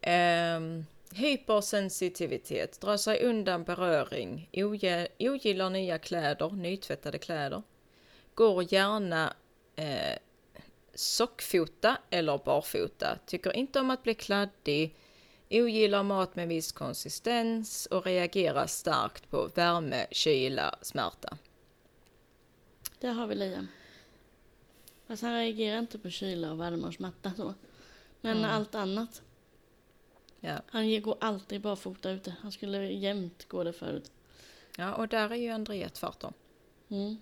[0.00, 4.48] Ehm, hypersensitivitet, drar sig undan beröring,
[5.18, 7.62] ogillar nya kläder, nytvättade kläder.
[8.34, 9.34] Går gärna
[9.76, 10.18] eh,
[10.94, 13.18] sockfota eller barfota.
[13.26, 14.96] Tycker inte om att bli kladdig.
[15.50, 21.38] Ogillar mat med viss konsistens och reagerar starkt på värme, kyla, smärta.
[23.00, 23.68] Där har vi Liam.
[25.06, 27.54] Fast han reagerar inte på kyla och värme och smärta så.
[28.20, 28.50] Men Mm.
[28.50, 29.22] allt annat.
[30.40, 30.62] Ja.
[30.66, 32.34] Han går alltid barfota ute.
[32.42, 34.10] Han skulle jämt gå det förut.
[34.76, 36.32] ja, och där är ju Andrea tvärtom.
[36.88, 37.16] Mm.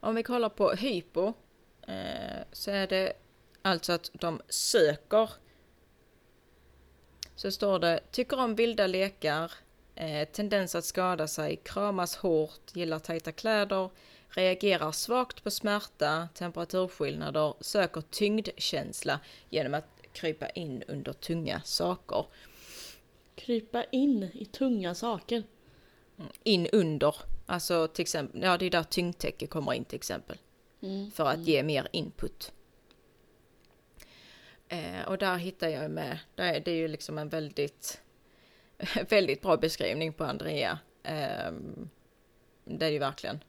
[0.00, 1.32] Om vi kollar på hypo
[1.86, 3.12] eh, så är det
[3.62, 5.30] alltså att de söker.
[7.36, 9.52] Så står det tycker om vilda lekar,
[9.94, 13.90] eh, tendens att skada sig, kramas hårt, gillar tajta kläder,
[14.28, 22.26] reagerar svagt på smärta, temperaturskillnader, söker tyngdkänsla genom att krypa in under tunga saker.
[23.34, 25.42] Krypa in i tunga saker.
[26.42, 27.14] In under,
[27.46, 30.38] alltså till exempel, ja det är där tyngdtäcke kommer in till exempel.
[30.82, 31.10] Mm.
[31.10, 32.52] för att ge mer input.
[34.68, 38.00] Eh, och där hittar jag med, det är, det är ju liksom en väldigt,
[39.08, 40.78] väldigt bra beskrivning på Andrea.
[41.02, 41.52] Eh,
[42.64, 43.44] det är ju verkligen.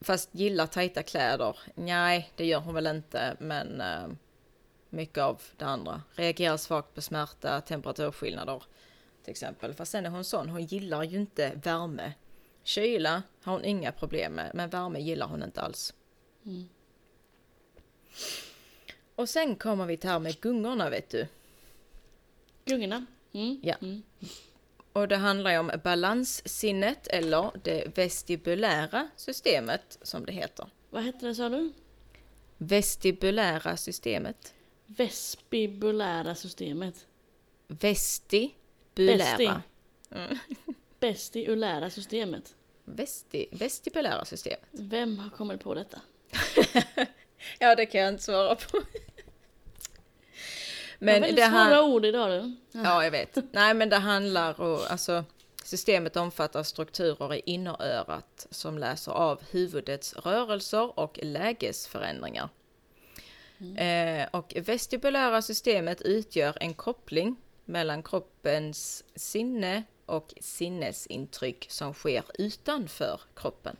[0.00, 1.58] Fast gillar tajta kläder?
[1.74, 4.08] Nej, det gör hon väl inte, men eh,
[4.90, 6.02] mycket av det andra.
[6.14, 8.62] Reagerar svagt på smärta, temperaturskillnader
[9.22, 9.74] till exempel.
[9.74, 12.12] Fast sen är hon sån, hon gillar ju inte värme.
[12.62, 15.94] Kyla har hon inga problem med, men värme gillar hon inte alls.
[16.46, 16.68] Mm.
[19.14, 21.26] Och sen kommer vi till här med gungorna vet du.
[22.64, 23.06] Gungorna.
[23.32, 23.60] Mm.
[23.62, 23.74] Ja.
[23.82, 24.02] Mm.
[24.92, 30.70] Och det handlar ju om balanssinnet eller det vestibulära systemet som det heter.
[30.90, 31.72] Vad hette det sa du?
[32.58, 34.54] Vestibulära systemet.
[34.90, 37.06] Vestibulära systemet.
[37.68, 39.62] Vestibulära.
[41.00, 42.54] Vestibulära systemet.
[42.84, 44.68] Vesti, vestibulära systemet.
[44.70, 46.00] Vem har kommit på detta?
[47.58, 48.82] Ja, det kan jag inte svara på.
[50.98, 52.56] Men det, svåra han, ord idag du.
[52.72, 53.38] Ja, jag vet.
[53.52, 55.24] Nej, men det handlar om, alltså
[55.64, 62.48] systemet omfattar strukturer i innerörat som läser av huvudets rörelser och lägesförändringar.
[63.76, 73.20] Eh, och vestibulära systemet utgör en koppling mellan kroppens sinne och sinnesintryck som sker utanför
[73.34, 73.76] kroppen.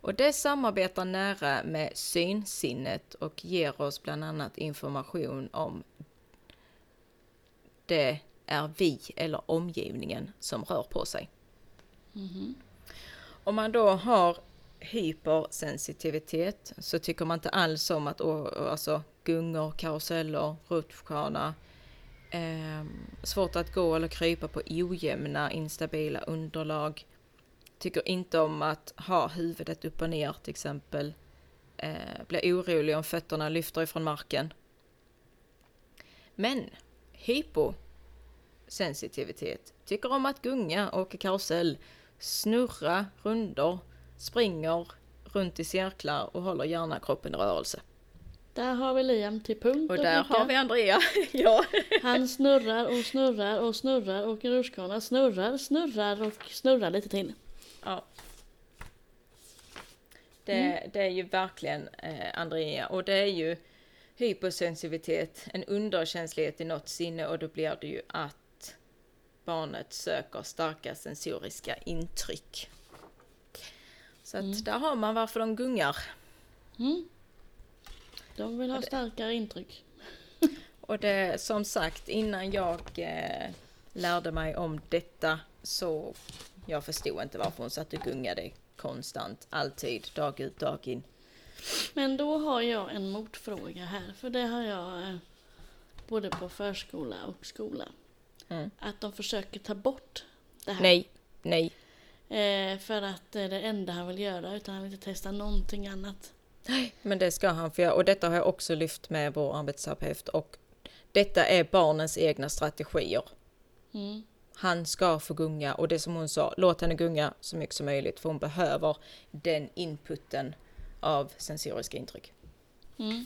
[0.00, 5.84] Och det samarbetar nära med synsinnet och ger oss bland annat information om
[7.86, 11.30] det är vi eller omgivningen som rör på sig.
[13.44, 14.36] Om man då har
[14.82, 21.54] hypersensitivitet så tycker man inte alls om att alltså, gungor, karuseller, rutschkana.
[22.30, 22.84] Eh,
[23.22, 27.06] svårt att gå eller krypa på ojämna, instabila underlag.
[27.78, 31.14] Tycker inte om att ha huvudet upp och ner till exempel.
[31.76, 34.52] Eh, blir orolig om fötterna lyfter ifrån marken.
[36.34, 36.70] Men
[37.12, 41.78] hyposensitivitet tycker om att gunga, åka karusell,
[42.18, 43.78] snurra rundor,
[44.22, 44.88] springer
[45.32, 47.80] runt i cirklar och håller gärna kroppen i rörelse.
[48.54, 50.38] Där har vi Liam till punkt Och och där pricka.
[50.38, 50.98] har vi Andrea.
[51.32, 51.64] ja.
[52.02, 57.32] Han snurrar och snurrar och snurrar och en rutschkana snurrar, snurrar och snurrar lite till.
[57.84, 58.04] ja.
[60.44, 63.56] Det, det är ju verkligen eh, Andrea och det är ju
[64.16, 68.76] hypersensitivitet, en underkänslighet i något sinne och då blir det ju att
[69.44, 72.68] barnet söker starka sensoriska intryck.
[74.32, 75.96] Så att där har man varför de gungar.
[76.78, 77.08] Mm.
[78.36, 79.84] De vill ha starkare intryck.
[80.80, 83.50] Och det som sagt innan jag eh,
[83.92, 86.14] lärde mig om detta så
[86.66, 91.02] jag förstod inte varför hon satt och gungade konstant, alltid, dag ut, dag in.
[91.94, 95.16] Men då har jag en motfråga här, för det har jag eh,
[96.08, 97.88] både på förskola och skola.
[98.48, 98.70] Mm.
[98.78, 100.24] Att de försöker ta bort
[100.64, 100.82] det här.
[100.82, 101.08] Nej,
[101.42, 101.72] nej,
[102.32, 105.32] Eh, för att det är det enda han vill göra, utan han vill inte testa
[105.32, 106.32] någonting annat.
[107.02, 107.94] men det ska han få göra.
[107.94, 110.56] Och detta har jag också lyft med vår arbetsterapeut och
[111.12, 113.22] detta är barnens egna strategier.
[113.94, 114.22] Mm.
[114.54, 117.86] Han ska få gunga och det som hon sa, låt henne gunga så mycket som
[117.86, 118.96] möjligt för hon behöver
[119.30, 120.54] den inputen
[121.00, 122.32] av sensoriska intryck.
[122.98, 123.24] Mm.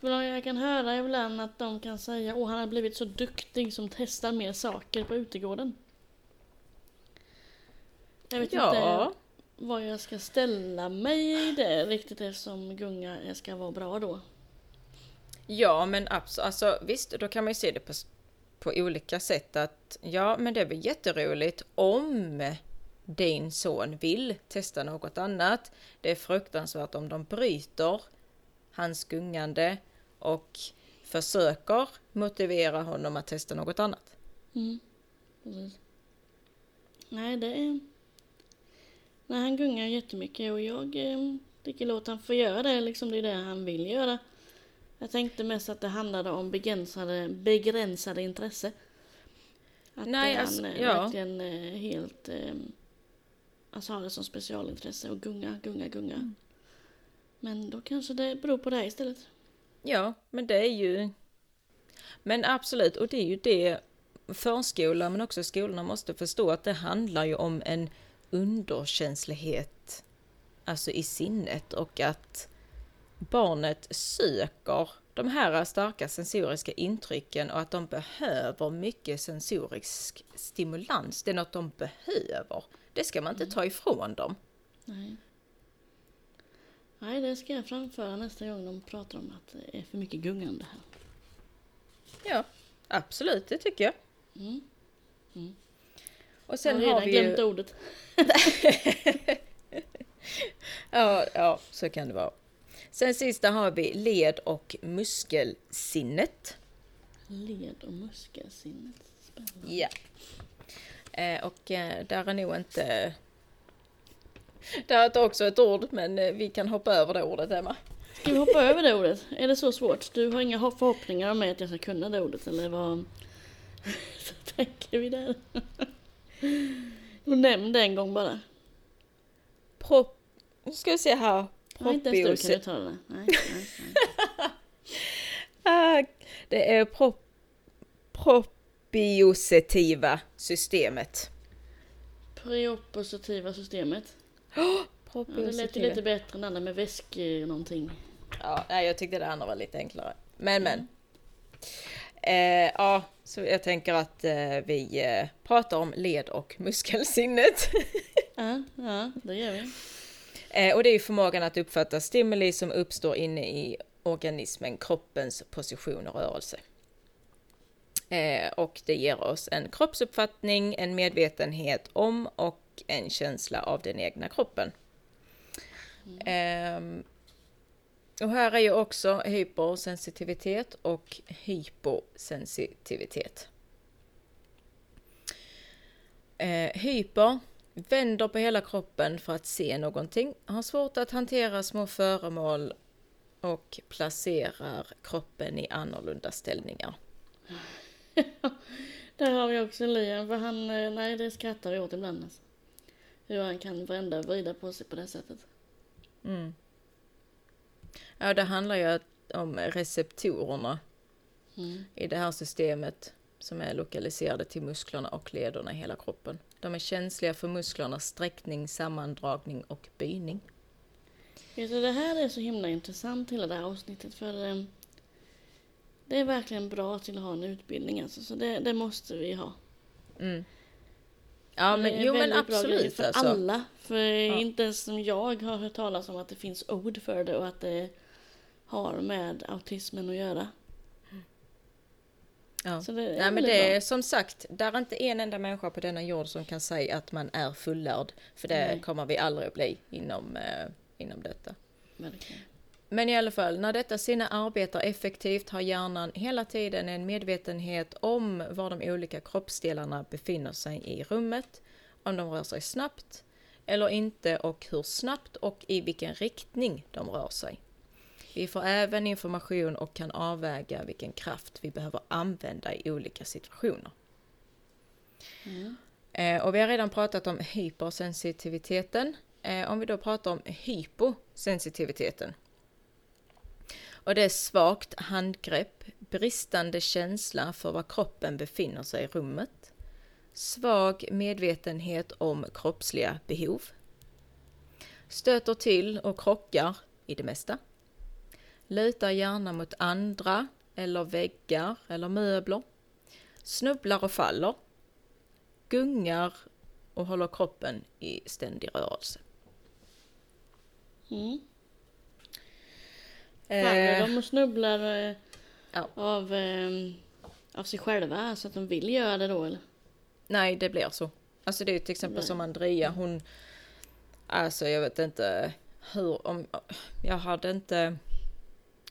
[0.00, 3.88] Jag kan höra ibland att de kan säga åh han har blivit så duktig som
[3.88, 5.76] testar mer saker på utegården.
[8.32, 9.04] Jag vet Ja.
[9.06, 9.16] inte
[9.56, 14.20] vad jag ska ställa mig i det riktigt eftersom gunga ska vara bra då.
[15.46, 16.46] Ja, men absolut.
[16.46, 17.92] Alltså, visst, då kan man ju se det på,
[18.58, 19.56] på olika sätt.
[19.56, 22.42] Att ja, men det är väl jätteroligt om
[23.04, 25.72] din son vill testa något annat.
[26.00, 28.00] Det är fruktansvärt om de bryter
[28.72, 29.76] hans gungande
[30.18, 30.58] och
[31.04, 34.16] försöker motivera honom att testa något annat.
[34.54, 34.80] Mm.
[37.08, 37.80] Nej, det är...
[39.30, 42.80] Nej, han gungar jättemycket och jag eh, tycker låt han få göra det.
[42.80, 44.18] Liksom det är det han vill göra.
[44.98, 48.72] Jag tänkte mest att det handlade om begränsade, begränsade intresse.
[49.94, 51.02] Att Nej, alltså, han eh, ja.
[51.02, 52.28] verkligen eh, helt...
[52.28, 52.54] Eh,
[53.70, 56.14] alltså har det som specialintresse och gunga, gunga, gunga.
[56.14, 56.34] Mm.
[57.40, 59.18] Men då kanske det beror på det här istället.
[59.82, 61.08] Ja, men det är ju...
[62.22, 63.78] Men absolut, och det är ju det
[64.28, 67.90] förskolan men också skolorna måste förstå att det handlar ju om en
[68.30, 70.04] underkänslighet
[70.64, 72.48] alltså i sinnet och att
[73.18, 81.22] barnet söker de här starka sensoriska intrycken och att de behöver mycket sensorisk stimulans.
[81.22, 82.64] Det är något de behöver.
[82.92, 84.34] Det ska man inte ta ifrån dem.
[84.84, 85.16] Nej.
[86.98, 90.20] Nej, det ska jag framföra nästa gång de pratar om att det är för mycket
[90.20, 90.80] gungande här.
[92.24, 92.44] Ja,
[92.88, 93.94] absolut, det tycker jag.
[94.34, 94.60] Mm.
[96.50, 97.22] Och Sen har har redan vi ju...
[97.22, 97.74] glömt ordet.
[100.90, 102.30] Ja, ja, så kan det vara.
[102.90, 106.56] Sen sista har vi led och muskelsinnet.
[107.26, 109.02] Led och muskelsinnet.
[109.20, 109.74] Spännande.
[109.74, 109.88] Ja.
[111.12, 113.14] Eh, och eh, där är nog inte...
[114.86, 117.76] Det är också ett ord, men eh, vi kan hoppa över det ordet, Emma.
[118.14, 119.24] Ska vi hoppa över det ordet?
[119.36, 120.14] Är det så svårt?
[120.14, 123.04] Du har inga hopp- förhoppningar om mig att jag ska kunna det ordet eller vad?
[124.18, 125.34] Så tänker vi där.
[127.24, 128.40] Och nämn det en gång bara.
[129.78, 130.16] Prop...
[130.64, 131.46] Nu ska vi se här.
[131.78, 132.96] Nej, inte ens du kan uttala det.
[133.06, 133.90] Nej, nej, nej.
[135.62, 136.02] Ah,
[136.48, 137.14] Det är pro...
[138.12, 141.30] proprioceptiva systemet.
[142.34, 144.16] Preoppositiva systemet.
[144.54, 145.88] Ja, det lät ju Proprioceptiva.
[145.88, 147.16] lite bättre än andra med väsk
[147.46, 147.90] någonting.
[148.42, 150.14] Ja, jag tyckte det andra var lite enklare.
[150.36, 150.88] Men, men.
[152.22, 157.70] Eh, ja, så jag tänker att eh, vi eh, pratar om led och muskelsinnet.
[158.34, 159.70] Ja, ja, det gör vi.
[160.50, 166.06] eh, och det är förmågan att uppfatta stimuli som uppstår inne i organismen, kroppens position
[166.06, 166.56] och rörelse.
[168.08, 174.00] Eh, och det ger oss en kroppsuppfattning, en medvetenhet om och en känsla av den
[174.00, 174.72] egna kroppen.
[176.26, 177.04] Ehm,
[178.20, 183.48] och här är ju också hypersensitivitet och hyposensitivitet.
[186.38, 187.38] Eh, hyper
[187.74, 192.72] vänder på hela kroppen för att se någonting, har svårt att hantera små föremål
[193.40, 196.94] och placerar kroppen i annorlunda ställningar.
[199.16, 202.42] Där har vi också Liam, för han, eh, nej det skrattar vi åt ibland alltså.
[203.26, 205.38] Hur han kan vända och vrida på sig på det sättet.
[206.24, 206.54] Mm.
[208.18, 208.98] Ja, det handlar ju
[209.34, 210.78] om receptorerna
[211.56, 211.84] Mm.
[211.94, 216.38] i det här systemet som är lokaliserade till musklerna och lederna i hela kroppen.
[216.60, 220.40] De är känsliga för musklernas sträckning, sammandragning och böjning.
[221.54, 224.62] Vet du, det här är så himla intressant hela det här avsnittet för eh,
[226.06, 229.32] det är verkligen bra till att ha en utbildning alltså, så det, det måste vi
[229.32, 229.52] ha.
[230.18, 230.44] Mm.
[231.60, 233.26] Ja, men, jo men absolut För alltså.
[233.26, 233.96] alla, för
[234.38, 237.46] inte ens som jag har hört talas om att det finns ord för det och
[237.46, 237.88] att det
[238.66, 240.48] har med autismen att göra.
[242.64, 242.82] Ja.
[242.82, 243.76] Så det är Nej men det bra.
[243.76, 246.96] är som sagt, där är inte en enda människa på denna jord som kan säga
[246.96, 248.12] att man är fullärd.
[248.36, 248.80] För det Nej.
[248.80, 250.66] kommer vi aldrig att bli inom, eh,
[250.98, 251.54] inom detta.
[251.96, 252.42] Verkligen.
[252.92, 257.94] Men i alla fall, när detta sinne arbetar effektivt har hjärnan hela tiden en medvetenhet
[258.00, 261.62] om var de olika kroppsdelarna befinner sig i rummet,
[262.02, 263.24] om de rör sig snabbt
[263.66, 267.60] eller inte och hur snabbt och i vilken riktning de rör sig.
[268.34, 273.90] Vi får även information och kan avväga vilken kraft vi behöver använda i olika situationer.
[275.44, 275.76] Mm.
[276.12, 279.16] Eh, och vi har redan pratat om hypersensitiviteten.
[279.42, 282.34] Eh, om vi då pratar om hyposensitiviteten.
[284.04, 289.72] Och det är svagt handgrepp, bristande känsla för var kroppen befinner sig i rummet,
[290.32, 293.62] svag medvetenhet om kroppsliga behov,
[295.08, 296.76] stöter till och krockar
[297.06, 297.58] i det mesta,
[298.66, 302.62] lutar gärna mot andra eller väggar eller möbler,
[303.42, 304.54] snubblar och faller,
[305.68, 306.34] gungar
[306.94, 309.20] och håller kroppen i ständig rörelse.
[311.10, 311.40] Mm.
[313.50, 315.16] Faller Eh, de och snubblar eh,
[315.72, 315.88] Ja.
[315.94, 316.70] av, eh,
[317.54, 319.58] av sig själva så att de vill göra det då eller?
[320.26, 321.10] nej, det blir så.
[321.44, 322.26] Alltså det är till exempel Nej.
[322.26, 323.20] som Andrea, hon...
[324.26, 325.52] Alltså jag vet inte
[325.92, 326.26] hur...
[326.26, 326.46] Om,
[327.04, 327.96] jag hade inte...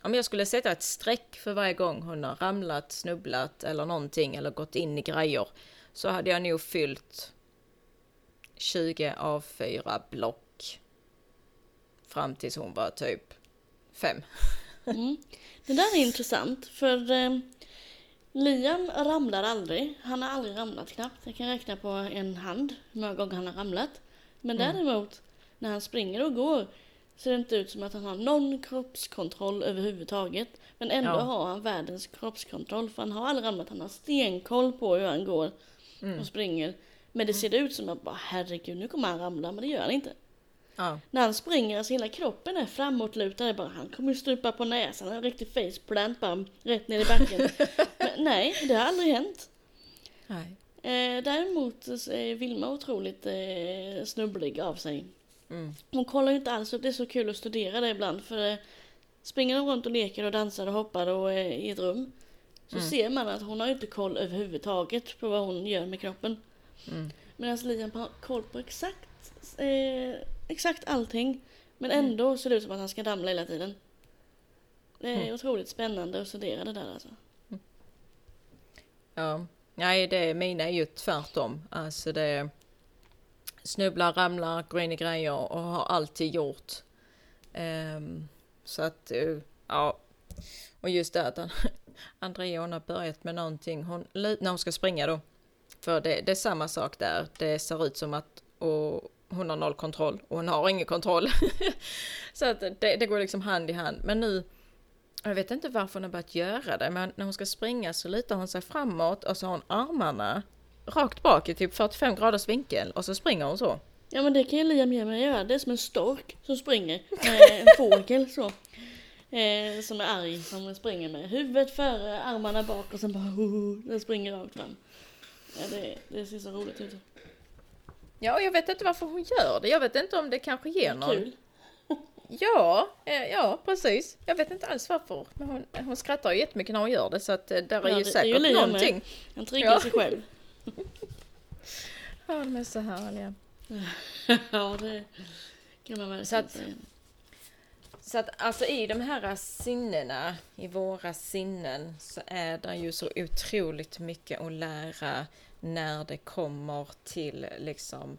[0.01, 4.36] Om jag skulle sätta ett streck för varje gång hon har ramlat, snubblat eller någonting
[4.36, 5.47] eller gått in i grejer
[5.93, 7.34] så hade jag nog fyllt
[8.55, 10.80] 20 av 4 block
[12.07, 13.34] fram tills hon var typ
[14.00, 14.22] 5.
[14.86, 15.18] Mm.
[15.66, 17.38] Det där är intressant för eh,
[18.34, 19.93] Liam ramlar aldrig.
[20.02, 21.16] Han har aldrig ramlat knappt.
[21.24, 24.02] Jag kan räkna på en hand hur många gånger han har ramlat.
[24.41, 24.76] Men Mm.
[24.76, 25.22] däremot
[25.60, 26.68] när han springer och går
[27.18, 30.47] ser det inte ut som att han har någon kroppskontroll överhuvudtaget.
[30.78, 31.20] Men ändå Ja.
[31.22, 33.70] har han världens kroppskontroll för han har aldrig ramlat.
[33.70, 35.52] Han har stenkoll på hur han går
[36.02, 36.20] Mm.
[36.20, 36.74] och springer.
[37.12, 39.82] Men det ser ut som att bara herregud nu kommer han ramla men det gör
[39.82, 40.14] han inte.
[40.80, 41.00] Ja.
[41.12, 43.54] När han springer, alltså hela kroppen är framåtlutad.
[43.54, 47.00] Bara, han kommer ju stupa på näsan, han har en riktig faceplant bara rätt ner
[47.00, 47.50] i backen.
[47.98, 49.50] Men nej, det har aldrig hänt.
[50.28, 50.56] Nej.
[50.82, 55.06] Eh, däremot är Vilma otroligt eh, snubblig av sig.
[55.50, 55.74] Mm.
[55.92, 58.24] Hon kollar ju inte alls upp, det är så kul att studera det ibland.
[58.24, 58.58] För eh,
[59.24, 62.12] springer hon runt och leker och dansar och hoppar och, eh, i ett rum.
[62.68, 62.90] Så Mm.
[62.90, 66.42] ser man att hon har inte koll överhuvudtaget på vad hon gör med kroppen.
[66.88, 67.12] Mm.
[67.38, 69.09] Medan Liam har koll på exakt,
[69.60, 70.16] eh,
[70.47, 71.41] exakt allting.
[71.78, 72.05] Men Mm.
[72.05, 73.76] ändå ser det ut som att han ska ramla hela tiden.
[74.99, 75.34] Det är Mm.
[75.34, 77.07] otroligt spännande att studera det där alltså.
[79.16, 79.45] Ja,
[79.76, 81.62] nej det mina är ju tvärtom.
[81.70, 82.49] Alltså det
[83.64, 86.74] snubblar, ramlar, går in i grejer och har alltid gjort.
[87.53, 88.28] Ehm,
[88.64, 89.38] så att, eh,
[89.68, 89.97] ja.
[90.82, 91.49] Och just det att han-
[92.20, 95.20] Andrea hon har börjat med någonting, hon, när hon ska springa då.
[95.82, 99.58] För det, det är samma sak där, det ser ut som att och hon har
[99.58, 101.28] noll kontroll och hon har ingen kontroll.
[102.34, 104.02] så att det, det går liksom hand i hand.
[104.04, 104.44] Men nu
[105.24, 108.08] jag vet inte varför hon har börjat göra det, men när hon ska springa så
[108.08, 110.44] lutar hon sig framåt och så har hon armarna
[110.86, 113.80] rakt bak i typ 45 graders vinkel och så springer hon så.
[114.10, 115.44] Ja men det kan ju Liam ge mig göra.
[115.44, 117.02] Det är som en stork som springer.
[117.12, 118.46] Eh, en fågel så.
[119.36, 123.76] Eh, som är arg som springer med huvudet före, armarna bak och sen bara ho,
[123.86, 124.76] den springer rakt fram.
[125.58, 126.96] Ja, det, det ser så roligt ut.
[128.20, 129.67] Ja, och jag vet inte varför hon gör det.
[129.67, 131.09] Jag vet inte om det kanske ger någon...
[131.15, 131.32] Kul.
[132.32, 134.17] Ja, eh, ja precis.
[134.26, 135.26] Jag vet inte alls varför.
[135.34, 137.89] Men hon, hon skrattar ju jättemycket när hon gör det så att eh, där är
[137.89, 139.01] Ja, ju det är säkert ju någonting.
[139.36, 139.80] Han triggar Ja.
[139.82, 140.22] sig själv.
[142.28, 143.34] Ja, de är så härliga.
[144.51, 145.03] ja det
[145.84, 146.65] kan man Så att- säga.
[148.01, 153.09] Så att alltså i de här sinnena, i våra sinnen, så är det ju så
[153.15, 155.28] otroligt mycket att lära
[155.60, 158.18] när det kommer till liksom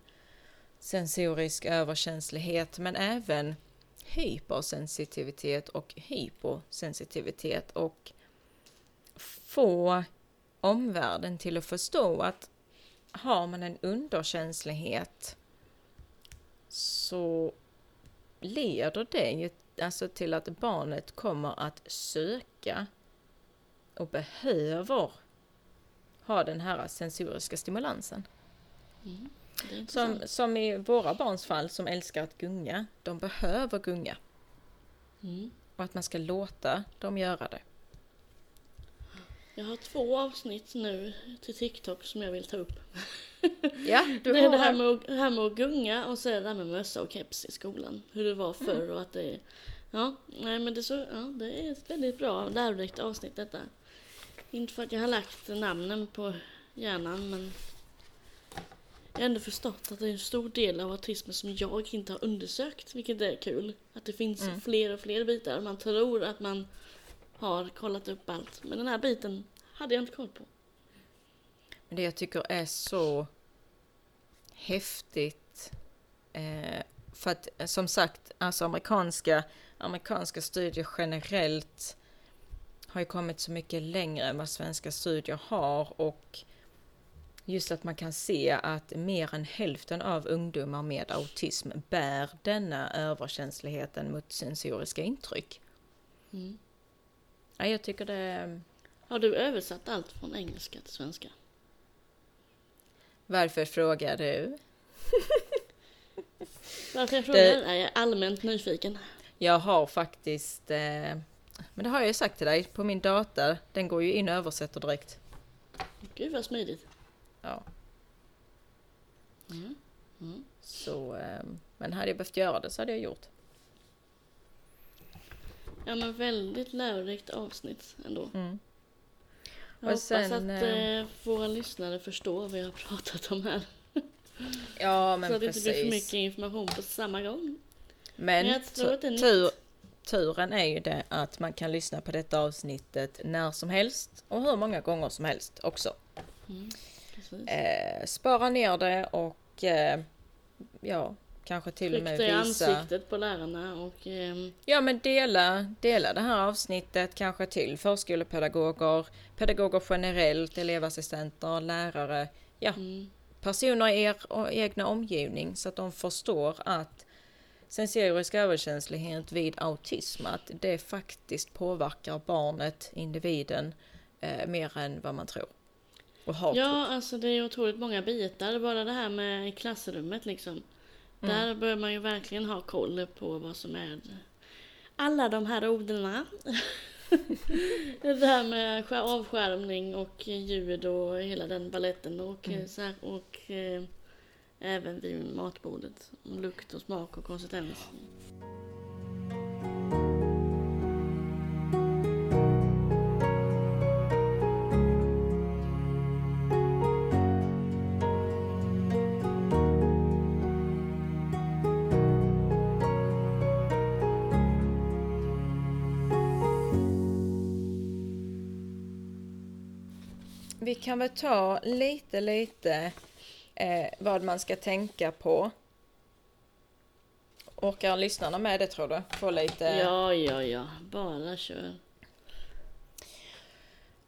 [0.79, 3.57] sensorisk överkänslighet, men även
[4.05, 8.13] hypersensitivitet och hyposensitivitet och
[9.17, 10.05] få
[10.61, 12.51] omvärlden till att förstå att
[13.13, 15.37] har man en underkänslighet
[16.69, 17.53] så
[18.41, 19.51] leder det ju
[19.83, 22.87] alltså till att barnet kommer att söka
[23.97, 25.11] och behöver
[26.27, 28.27] ha den här sensoriska stimulansen.
[29.05, 29.31] Mm.
[29.89, 34.17] Som, som i våra barns fall som älskar att gunga, de behöver gunga
[35.23, 35.51] Mm.
[35.77, 37.61] och att man ska låta dem göra det.
[39.55, 42.73] Jag har två avsnitt nu till TikTok som jag vill ta upp.
[43.87, 46.41] Ja, du det är det här med, att, här med att gunga och så är
[46.41, 48.03] det här med mössa och keps i skolan.
[48.13, 49.39] Hur det var förr och att det är...
[49.91, 53.59] Ja, nej men det är, så, ja, det är ett väldigt bra lärorikt avsnitt detta.
[54.51, 56.33] Inte för att jag har lagt namnen på
[56.75, 57.53] hjärnan men
[59.13, 62.13] jag har ändå förstått att det är en stor del av autismen som jag inte
[62.13, 63.75] har undersökt, vilket är kul.
[63.95, 64.61] Att det finns Mm.
[64.61, 65.61] fler och fler bitar.
[65.61, 66.67] Man tror att man
[67.33, 70.43] har kollat upp allt, men den här biten hade jag inte koll på.
[71.89, 73.27] Men det jag tycker är så
[74.55, 75.71] häftigt.
[76.33, 76.83] Eh,
[77.15, 79.45] för att eh, som sagt, alltså amerikanska,
[79.79, 81.97] amerikanska studier generellt
[82.93, 86.45] har ju kommit så mycket längre än vad svenska studier har och
[87.45, 92.91] just att man kan se att mer än hälften av ungdomar med autism bär denna
[92.91, 95.61] överkänsligheten mot sensoriska intryck.
[96.33, 96.59] Mm.
[97.57, 98.61] Ja, jag tycker det...
[99.01, 101.29] Har du översatt allt från engelska till svenska?
[103.27, 104.59] Varför frågar du?
[106.95, 108.99] Varför jag frågar är jag allmänt nyfiken.
[109.39, 111.19] Jag har faktiskt, eh,
[111.75, 114.29] Men det har jag ju sagt till dig, på min data, den går ju in
[114.29, 115.19] och översätter direkt.
[116.15, 116.87] Gud vad smidigt.
[117.43, 117.63] Ja.
[119.51, 119.75] Mm.
[120.21, 120.45] Mm.
[120.61, 123.27] Så, ehm, men hade jag behövt göra det så hade jag gjort.
[125.87, 128.31] Ja men väldigt lärorikt avsnitt ändå.
[128.35, 128.59] Mm.
[129.81, 133.43] Jag Och hoppas sen, att eh, eh, våra lyssnare förstår vad jag har pratat om
[133.43, 133.61] här.
[134.79, 135.95] Ja, men så att det inte blir för precis.
[135.95, 137.59] mycket information på samma gång.
[138.17, 139.51] Men Men jag tror att det är tur,
[140.05, 144.43] turen är ju det att man kan lyssna på detta avsnittet när som helst och
[144.43, 145.95] hur många gånger som helst också.
[146.49, 146.69] Mm.
[147.47, 150.01] Eh, spara ner det och eh,
[150.81, 152.37] ja, kanske till och med visa.
[152.37, 159.07] ansiktet på lärarna och ehm, Ja men dela, dela det här avsnittet kanske till förskolepedagoger,
[159.37, 162.29] pedagoger generellt, elevassistenter, lärare,
[162.59, 164.17] ja mm, personer i er
[164.51, 167.07] egna omgivning så att de förstår att
[167.71, 173.75] sensorisk överkänslighet vid autism, att det faktiskt påverkar barnet, individen,
[174.21, 175.47] eh, mer än vad man tror.
[176.25, 176.89] Och har Ja, trott.
[176.95, 178.59] alltså det är otroligt många bitar.
[178.59, 180.63] Bara det här med klassrummet liksom.
[181.23, 181.37] Mm.
[181.37, 184.01] Där bör man ju verkligen ha koll på vad som är
[184.97, 186.03] alla de här orden.
[188.03, 192.61] det här med skär- avskärmning och ljud och hela den balletten och, Mm.
[192.61, 193.83] eh, så här, och eh,
[194.61, 196.11] även vid matbordet.
[196.25, 197.89] om Lukt och smak och konsistens.
[220.63, 222.93] Vi kan väl ta lite, lite
[223.61, 225.51] eh, vad man ska tänka på.
[227.57, 229.03] Orkar lyssnarna med det tror du?
[229.17, 229.65] Få lite...
[229.65, 230.67] Ja, ja, ja.
[230.91, 231.75] Bara kör.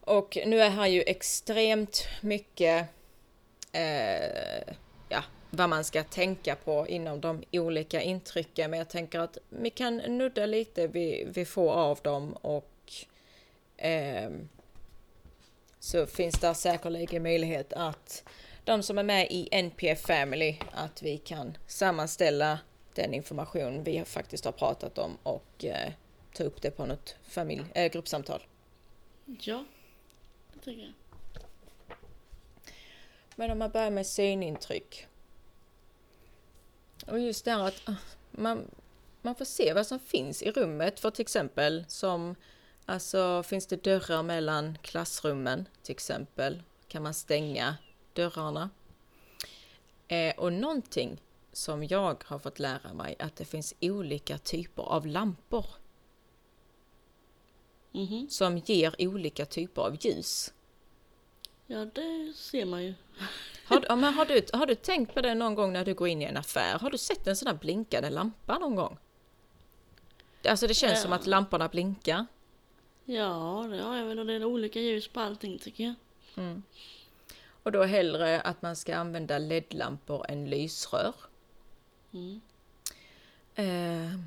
[0.01, 2.89] Och nu är här ju extremt mycket
[3.73, 4.75] eh,
[5.09, 8.71] ja, vad man ska tänka på inom de olika intrycken.
[8.71, 12.93] Men jag tänker att vi kan nudda lite vid, vid få av dem och
[13.77, 14.49] ehm,
[15.79, 18.25] så finns det säkerligen möjlighet att
[18.65, 22.59] de som är med i NPF Family, att vi kan sammanställa
[22.95, 25.93] den information vi faktiskt har pratat om och eh,
[26.35, 28.43] ta upp det på något familj, eh, gruppsamtal.
[29.25, 29.65] Ja,
[30.53, 30.93] det tycker jag.
[33.37, 35.07] Men om man börjar med synintryck.
[37.07, 37.95] Och just det här att ah,
[38.31, 38.71] man,
[39.23, 41.01] man får se vad som finns i rummet.
[41.01, 42.35] För till exempel som,
[42.87, 46.63] alltså finns det dörrar mellan klassrummen till exempel.
[46.89, 47.77] Kan man stänga
[48.15, 48.71] dörrarna.
[50.09, 51.21] Eh, och någonting
[51.53, 55.67] som jag har fått lära mig att det finns olika typer av lampor
[57.95, 58.27] Mhm.
[58.31, 60.53] som ger olika typer av ljus.
[61.67, 62.95] Ja, det ser man ju.
[63.67, 66.09] Har, ja, men har, du, har du tänkt på det någon gång när du går
[66.09, 66.79] in i en affär?
[66.79, 68.99] Har du sett en sån här blinkande lampa någon gång?
[70.49, 71.03] Alltså det känns Ja.
[71.03, 72.27] som att lamporna blinkar.
[73.05, 75.95] Ja, det har jag väl och det är olika ljus på allting tycker jag.
[77.63, 81.15] Och då hellre att man ska använda LED-lampor än lysrör.
[82.13, 82.41] Mm.
[83.55, 84.19] Eh,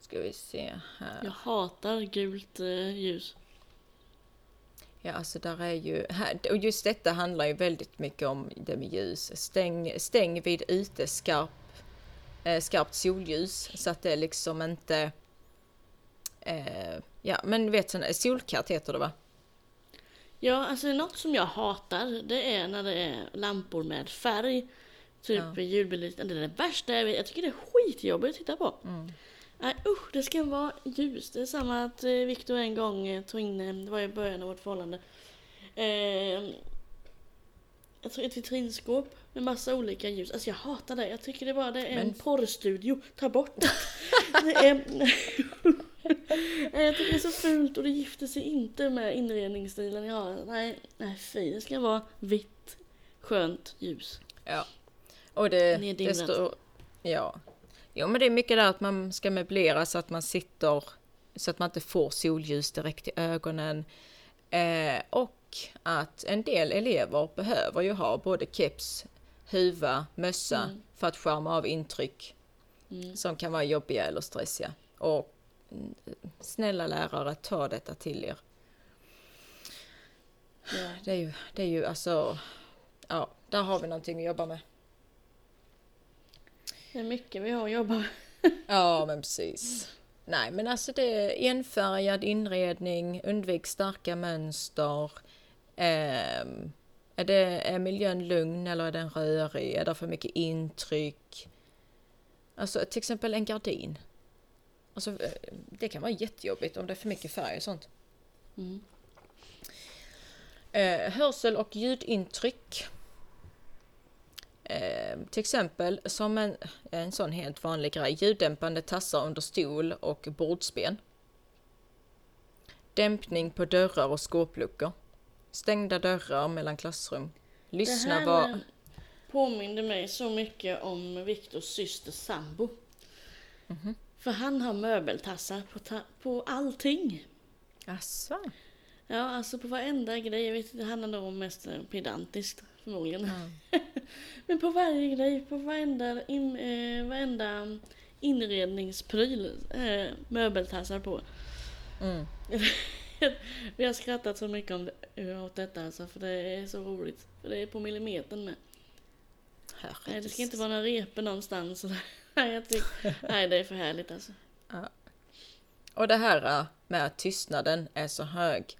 [0.00, 1.20] ska vi se här.
[1.24, 3.36] Jag hatar gult eh, ljus.
[5.02, 8.76] Ja, alltså där är ju, här, och just detta handlar ju väldigt mycket om det
[8.76, 9.36] med ljus.
[9.36, 11.50] Stäng, stäng vid ute skarp,
[12.44, 15.12] eh, skarpt solljus så att det liksom inte,
[16.40, 19.12] eh, ja men du vet sån, solkatt heter det va?
[20.40, 24.68] Ja, alltså något som jag hatar det är när det är lampor med färg.
[25.22, 25.62] Typ Ja.
[25.62, 26.28] julbelysning.
[26.28, 27.16] Det är det värsta jag vet.
[27.16, 28.74] Jag tycker det är skitjobbigt att titta på.
[28.84, 29.12] Mm.
[29.58, 31.30] Nej usch, det ska vara ljus.
[31.30, 34.08] Det är samma att eh, Viktor en gång eh, tog in, eh, det var i
[34.08, 34.98] början av vårt förhållande.
[35.74, 36.50] Eh,
[38.02, 40.30] jag tror ett vitrinskåp med massa olika ljus.
[40.30, 41.08] Alltså jag hatar det.
[41.08, 43.00] Jag tycker det bara det är en Men- porrstudio.
[43.16, 43.70] Ta bort det.
[44.66, 44.84] är...
[46.72, 50.44] Jag tycker det är så fult och det gifter sig inte med inredningsstilen jag har.
[50.46, 51.54] Nej, nej fy.
[51.54, 52.76] Det ska vara vitt,
[53.20, 54.20] skönt ljus.
[54.44, 54.66] Ja.
[55.34, 56.54] Och det, det står,
[57.02, 57.40] ja.
[57.94, 60.84] Jo men det är mycket där att man ska möblera så att man sitter,
[61.36, 63.84] så att man inte får solljus direkt i ögonen.
[64.50, 65.37] Eh, och
[65.82, 69.04] att en del elever behöver ju ha både keps,
[69.50, 70.82] huva, mössa Mm.
[70.96, 72.34] för att skärma av intryck
[72.90, 73.16] Mm.
[73.16, 74.72] som kan vara jobbiga eller stressiga.
[74.98, 75.34] Och
[75.72, 75.94] mm,
[76.40, 78.36] snälla lärare, ta detta till er.
[80.72, 80.90] Ja.
[81.04, 82.38] Det är ju, det är ju alltså,
[83.08, 84.58] ja, där har vi någonting att jobba med.
[86.92, 88.08] Det är mycket vi har att jobba med.
[88.66, 89.88] Ja, men precis.
[90.24, 95.10] Nej, men alltså det är enfärgad inredning, undvik starka mönster.
[95.80, 96.72] Ehm,
[97.16, 99.74] är, det, är miljön lugn eller är den rörig?
[99.74, 101.48] Är det för mycket intryck?
[102.54, 103.98] Alltså till exempel en gardin.
[104.94, 105.32] Alltså, eh,
[105.70, 107.88] det kan vara jättejobbigt om det är för mycket färg och sånt.
[108.56, 108.80] Mm.
[110.72, 112.84] Eh, hörsel och ljudintryck.
[114.64, 116.56] Eh, till exempel som en,
[116.90, 120.96] en sån helt vanlig grej, ljuddämpande tassar under stol och bordsben.
[122.94, 124.92] Dämpning på dörrar och skåpluckor.
[125.62, 127.30] Stängda dörrar mellan klassrum.
[127.70, 128.48] Lyssna det här var...
[128.48, 128.56] eh,
[129.30, 132.68] påminde mig så mycket om Viktors systers sambo.
[133.66, 133.94] Mhm.
[134.18, 137.26] För han har möbeltassar på, ta- på allting.
[137.86, 138.38] Asså?
[139.06, 140.42] Ja, alltså på varenda grej.
[140.46, 143.30] Jag vet inte, han är nog mest pedantiskt förmodligen.
[144.46, 147.78] Men på varje grej, på varenda, in, eh, varenda
[148.20, 151.20] inredningspryl, eh, möbeltassar på.
[152.00, 152.26] Mm.
[153.76, 154.92] Vi har skrattat så mycket om det,
[155.26, 157.26] åt detta alltså, för det är så roligt.
[157.42, 158.54] För det är på millimetern med.
[160.06, 161.84] Nej, det ska inte vara några repor någonstans.
[162.34, 164.32] Nej, jag tycker, nej, det är för härligt alltså.
[165.94, 168.76] Och det här med att tystnaden är så hög.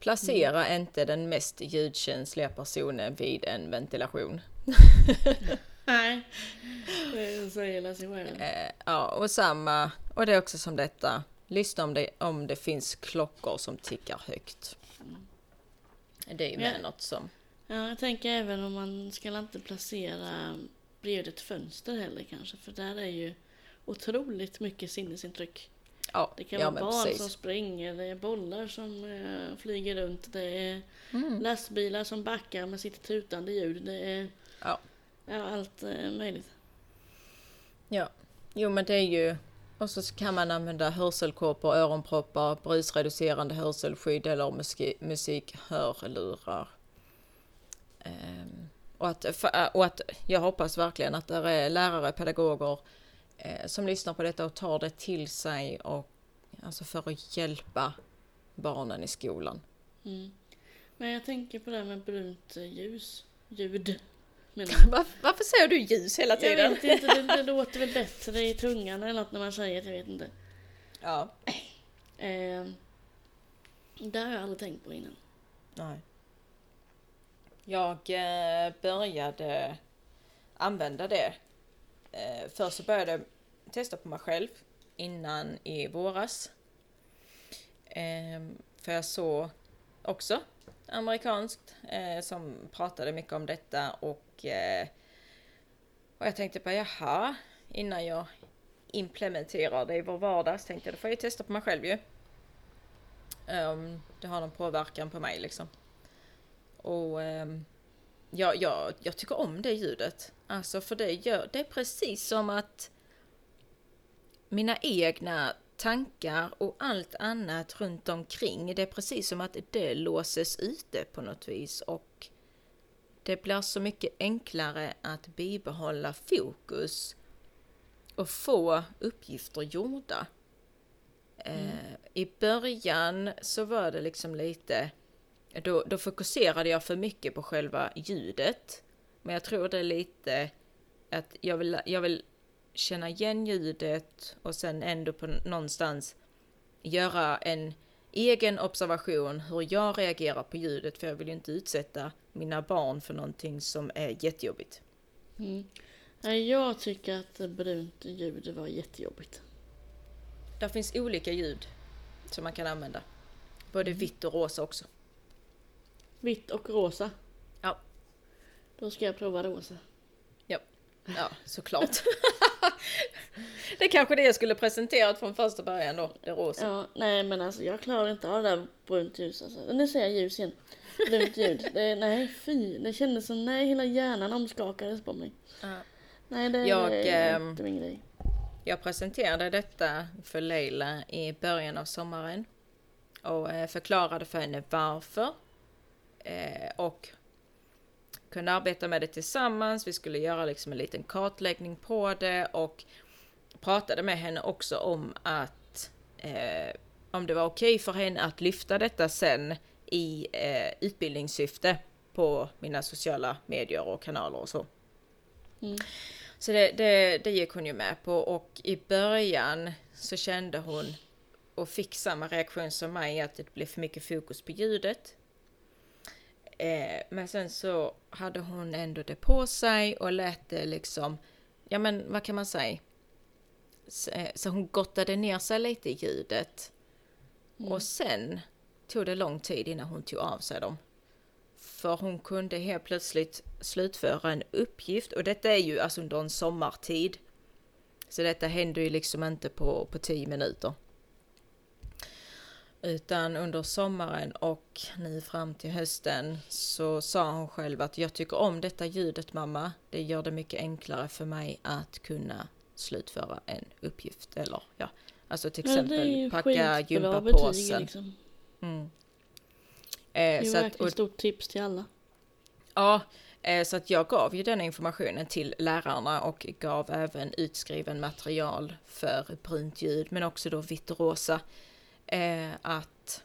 [0.00, 4.40] Placera inte den mest ljudkänsliga personen vid en ventilation.
[5.84, 6.28] Nej,
[7.12, 8.42] det säger sig själv.
[8.42, 11.22] Eh, ja, och samma, och det är också som detta.
[11.46, 14.76] Lyssna om det, om det finns klockor som tickar högt.
[16.34, 16.82] Det är ju med Ja.
[16.82, 17.30] något som...
[17.66, 20.58] Ja, jag tänker även om man ska inte placera
[21.00, 23.34] bredvid ett fönster heller kanske, för där är ju
[23.84, 25.70] otroligt mycket sinnesintryck.
[26.12, 27.18] Ja, Det kan ja, vara barn precis.
[27.20, 31.40] som springer, det är bollar som eh, flyger runt, det är Mm.
[31.42, 34.28] lastbilar som backar med sitt tutande ljud, det är
[34.60, 34.78] Ja.
[35.26, 36.50] ja, allt eh, möjligt.
[37.88, 38.08] Ja,
[38.54, 39.36] jo men det är ju...
[39.78, 46.68] Och så kan man använda hörselkåpor, öronproppar, brusreducerande hörselskydd eller musik, musikhörlurar.
[47.98, 48.68] Ehm,
[48.98, 52.78] och, att, äh, och att jag hoppas verkligen att det är lärare, pedagoger
[53.36, 56.10] eh, som lyssnar på detta och tar det till sig och
[56.62, 57.92] alltså för att hjälpa
[58.54, 59.60] barnen i skolan.
[60.04, 60.30] Mm.
[60.96, 64.00] Men jag tänker på det här med brunt ljus, ljud.
[64.56, 66.74] Men, jag Var, varför säger du ljus hela tiden?
[66.74, 69.88] vet inte, det, det låter väl bättre i tungan eller något när man säger det,
[69.88, 70.30] jag vet inte.
[71.00, 71.34] Ja.
[72.18, 72.64] Eh,
[73.98, 75.16] det har jag aldrig tänkt på innan.
[75.74, 75.98] Nej.
[77.64, 79.76] Jag eh, började
[80.56, 81.34] använda det.
[82.12, 83.20] Eh, först så började jag
[83.70, 84.48] testa på mig själv
[84.96, 86.50] innan i våras.
[87.86, 88.46] Eh,
[88.82, 89.48] för jag såg
[90.02, 90.40] också
[90.88, 94.88] amerikanskt eh, som pratade mycket om detta och, eh,
[96.18, 97.36] och jag tänkte på jaha,
[97.72, 98.26] innan jag
[98.86, 101.84] implementerar det i vår vardag så tänkte jag då får jag testa på mig själv
[101.84, 101.98] ju.
[103.48, 105.68] Um, det har någon påverkan på mig liksom.
[106.76, 107.64] Och ehm, um,
[108.30, 110.32] ja, ja, jag tycker om det ljudet.
[110.46, 112.90] Alltså för det gör, det är precis som att
[114.48, 120.58] mina egna tankar och allt annat runt omkring, det är precis som att det låses
[120.58, 122.28] ute på något vis och
[123.22, 127.16] det blir så mycket enklare att bibehålla fokus
[128.14, 130.26] och få uppgifter gjorda.
[131.38, 134.90] Eh, I början så var det liksom lite,
[135.62, 138.82] då, då fokuserade jag för mycket på själva ljudet.
[139.22, 140.50] Men jag tror det är lite
[141.10, 142.22] att jag vill, jag vill
[142.76, 146.16] känna igen ljudet och sen ändå på någonstans
[146.82, 147.74] göra en
[148.12, 153.00] egen observation hur jag reagerar på ljudet för jag vill ju inte utsätta mina barn
[153.00, 154.80] för någonting som är jättejobbigt.
[155.38, 155.64] Mm.
[156.48, 159.42] Jag tycker att brunt ljud var jättejobbigt.
[160.60, 161.68] Där finns olika ljud
[162.30, 163.02] som man kan använda.
[163.72, 164.84] Både vitt och rosa också.
[166.20, 167.10] Vitt och rosa.
[167.62, 167.78] Ja.
[168.78, 169.76] Då ska jag prova rosa.
[171.14, 171.90] Ja, såklart.
[173.78, 176.66] det kanske det jag skulle presenterat från första början då, det rosa.
[176.66, 179.72] Ja, nej men alltså jag klarar inte av det där brunt ljus alltså.
[179.72, 180.52] Nu säger jag ljus igen.
[181.10, 181.70] Brunt ljud.
[181.74, 182.78] Det, nej fy.
[182.78, 185.32] Det kändes som, nej hela hjärnan omskakades på mig.
[185.62, 185.76] Ja.
[186.28, 188.00] Nej det Jag, är ehm, inte min grej.
[188.64, 192.44] Jag presenterade detta för Leila i början av sommaren
[193.22, 195.28] och eh, förklarade för henne varför.
[196.18, 197.08] Eh, och
[198.36, 199.86] kunde arbeta med det tillsammans.
[199.86, 202.84] Vi skulle göra liksom en liten kartläggning på det och
[203.60, 206.74] pratade med henne också om att eh,
[207.10, 209.54] om det var okej för henne att lyfta detta sen
[209.86, 211.78] i eh, utbildningssyfte
[212.12, 214.66] på mina sociala medier och kanaler och så.
[215.62, 215.78] Mm.
[216.38, 220.84] Så det, det, det gick hon ju med på och i början så kände hon
[221.54, 225.15] och fick samma reaktion som mig att det blev för mycket fokus på ljudet.
[226.58, 231.18] Eh, men sen så hade hon ändå det på sig och lät det liksom,
[231.68, 232.78] ja men vad kan man säga?
[233.88, 236.72] Så, eh, så hon gottade ner sig lite i ljudet.
[237.58, 237.72] Mm.
[237.72, 238.40] Och sen
[238.88, 240.78] tog det lång tid innan hon tog av sig dem.
[241.56, 246.30] För hon kunde helt plötsligt slutföra en uppgift och detta är ju alltså under en
[246.30, 247.18] sommartid.
[248.08, 250.72] Så detta händer ju liksom inte på, på tio minuter.
[252.86, 258.36] Utan under sommaren och nu fram till hösten så sa hon själv att jag tycker
[258.36, 259.72] om detta ljudet mamma.
[259.90, 264.36] Det gör det mycket enklare för mig att kunna slutföra en uppgift.
[264.36, 264.88] Eller ja,
[265.28, 267.80] alltså till exempel packa gympapåsen.
[267.82, 268.12] Liksom.
[268.60, 268.80] Mm.
[268.80, 268.88] Eh,
[270.12, 271.84] det är så verkligen ett stort tips till alla.
[272.74, 273.00] Ja,
[273.42, 278.76] eh, så att jag gav ju den informationen till lärarna och gav även utskriven material
[278.84, 281.40] för brunt ljud men också då vitt och rosa
[282.06, 283.22] eh, att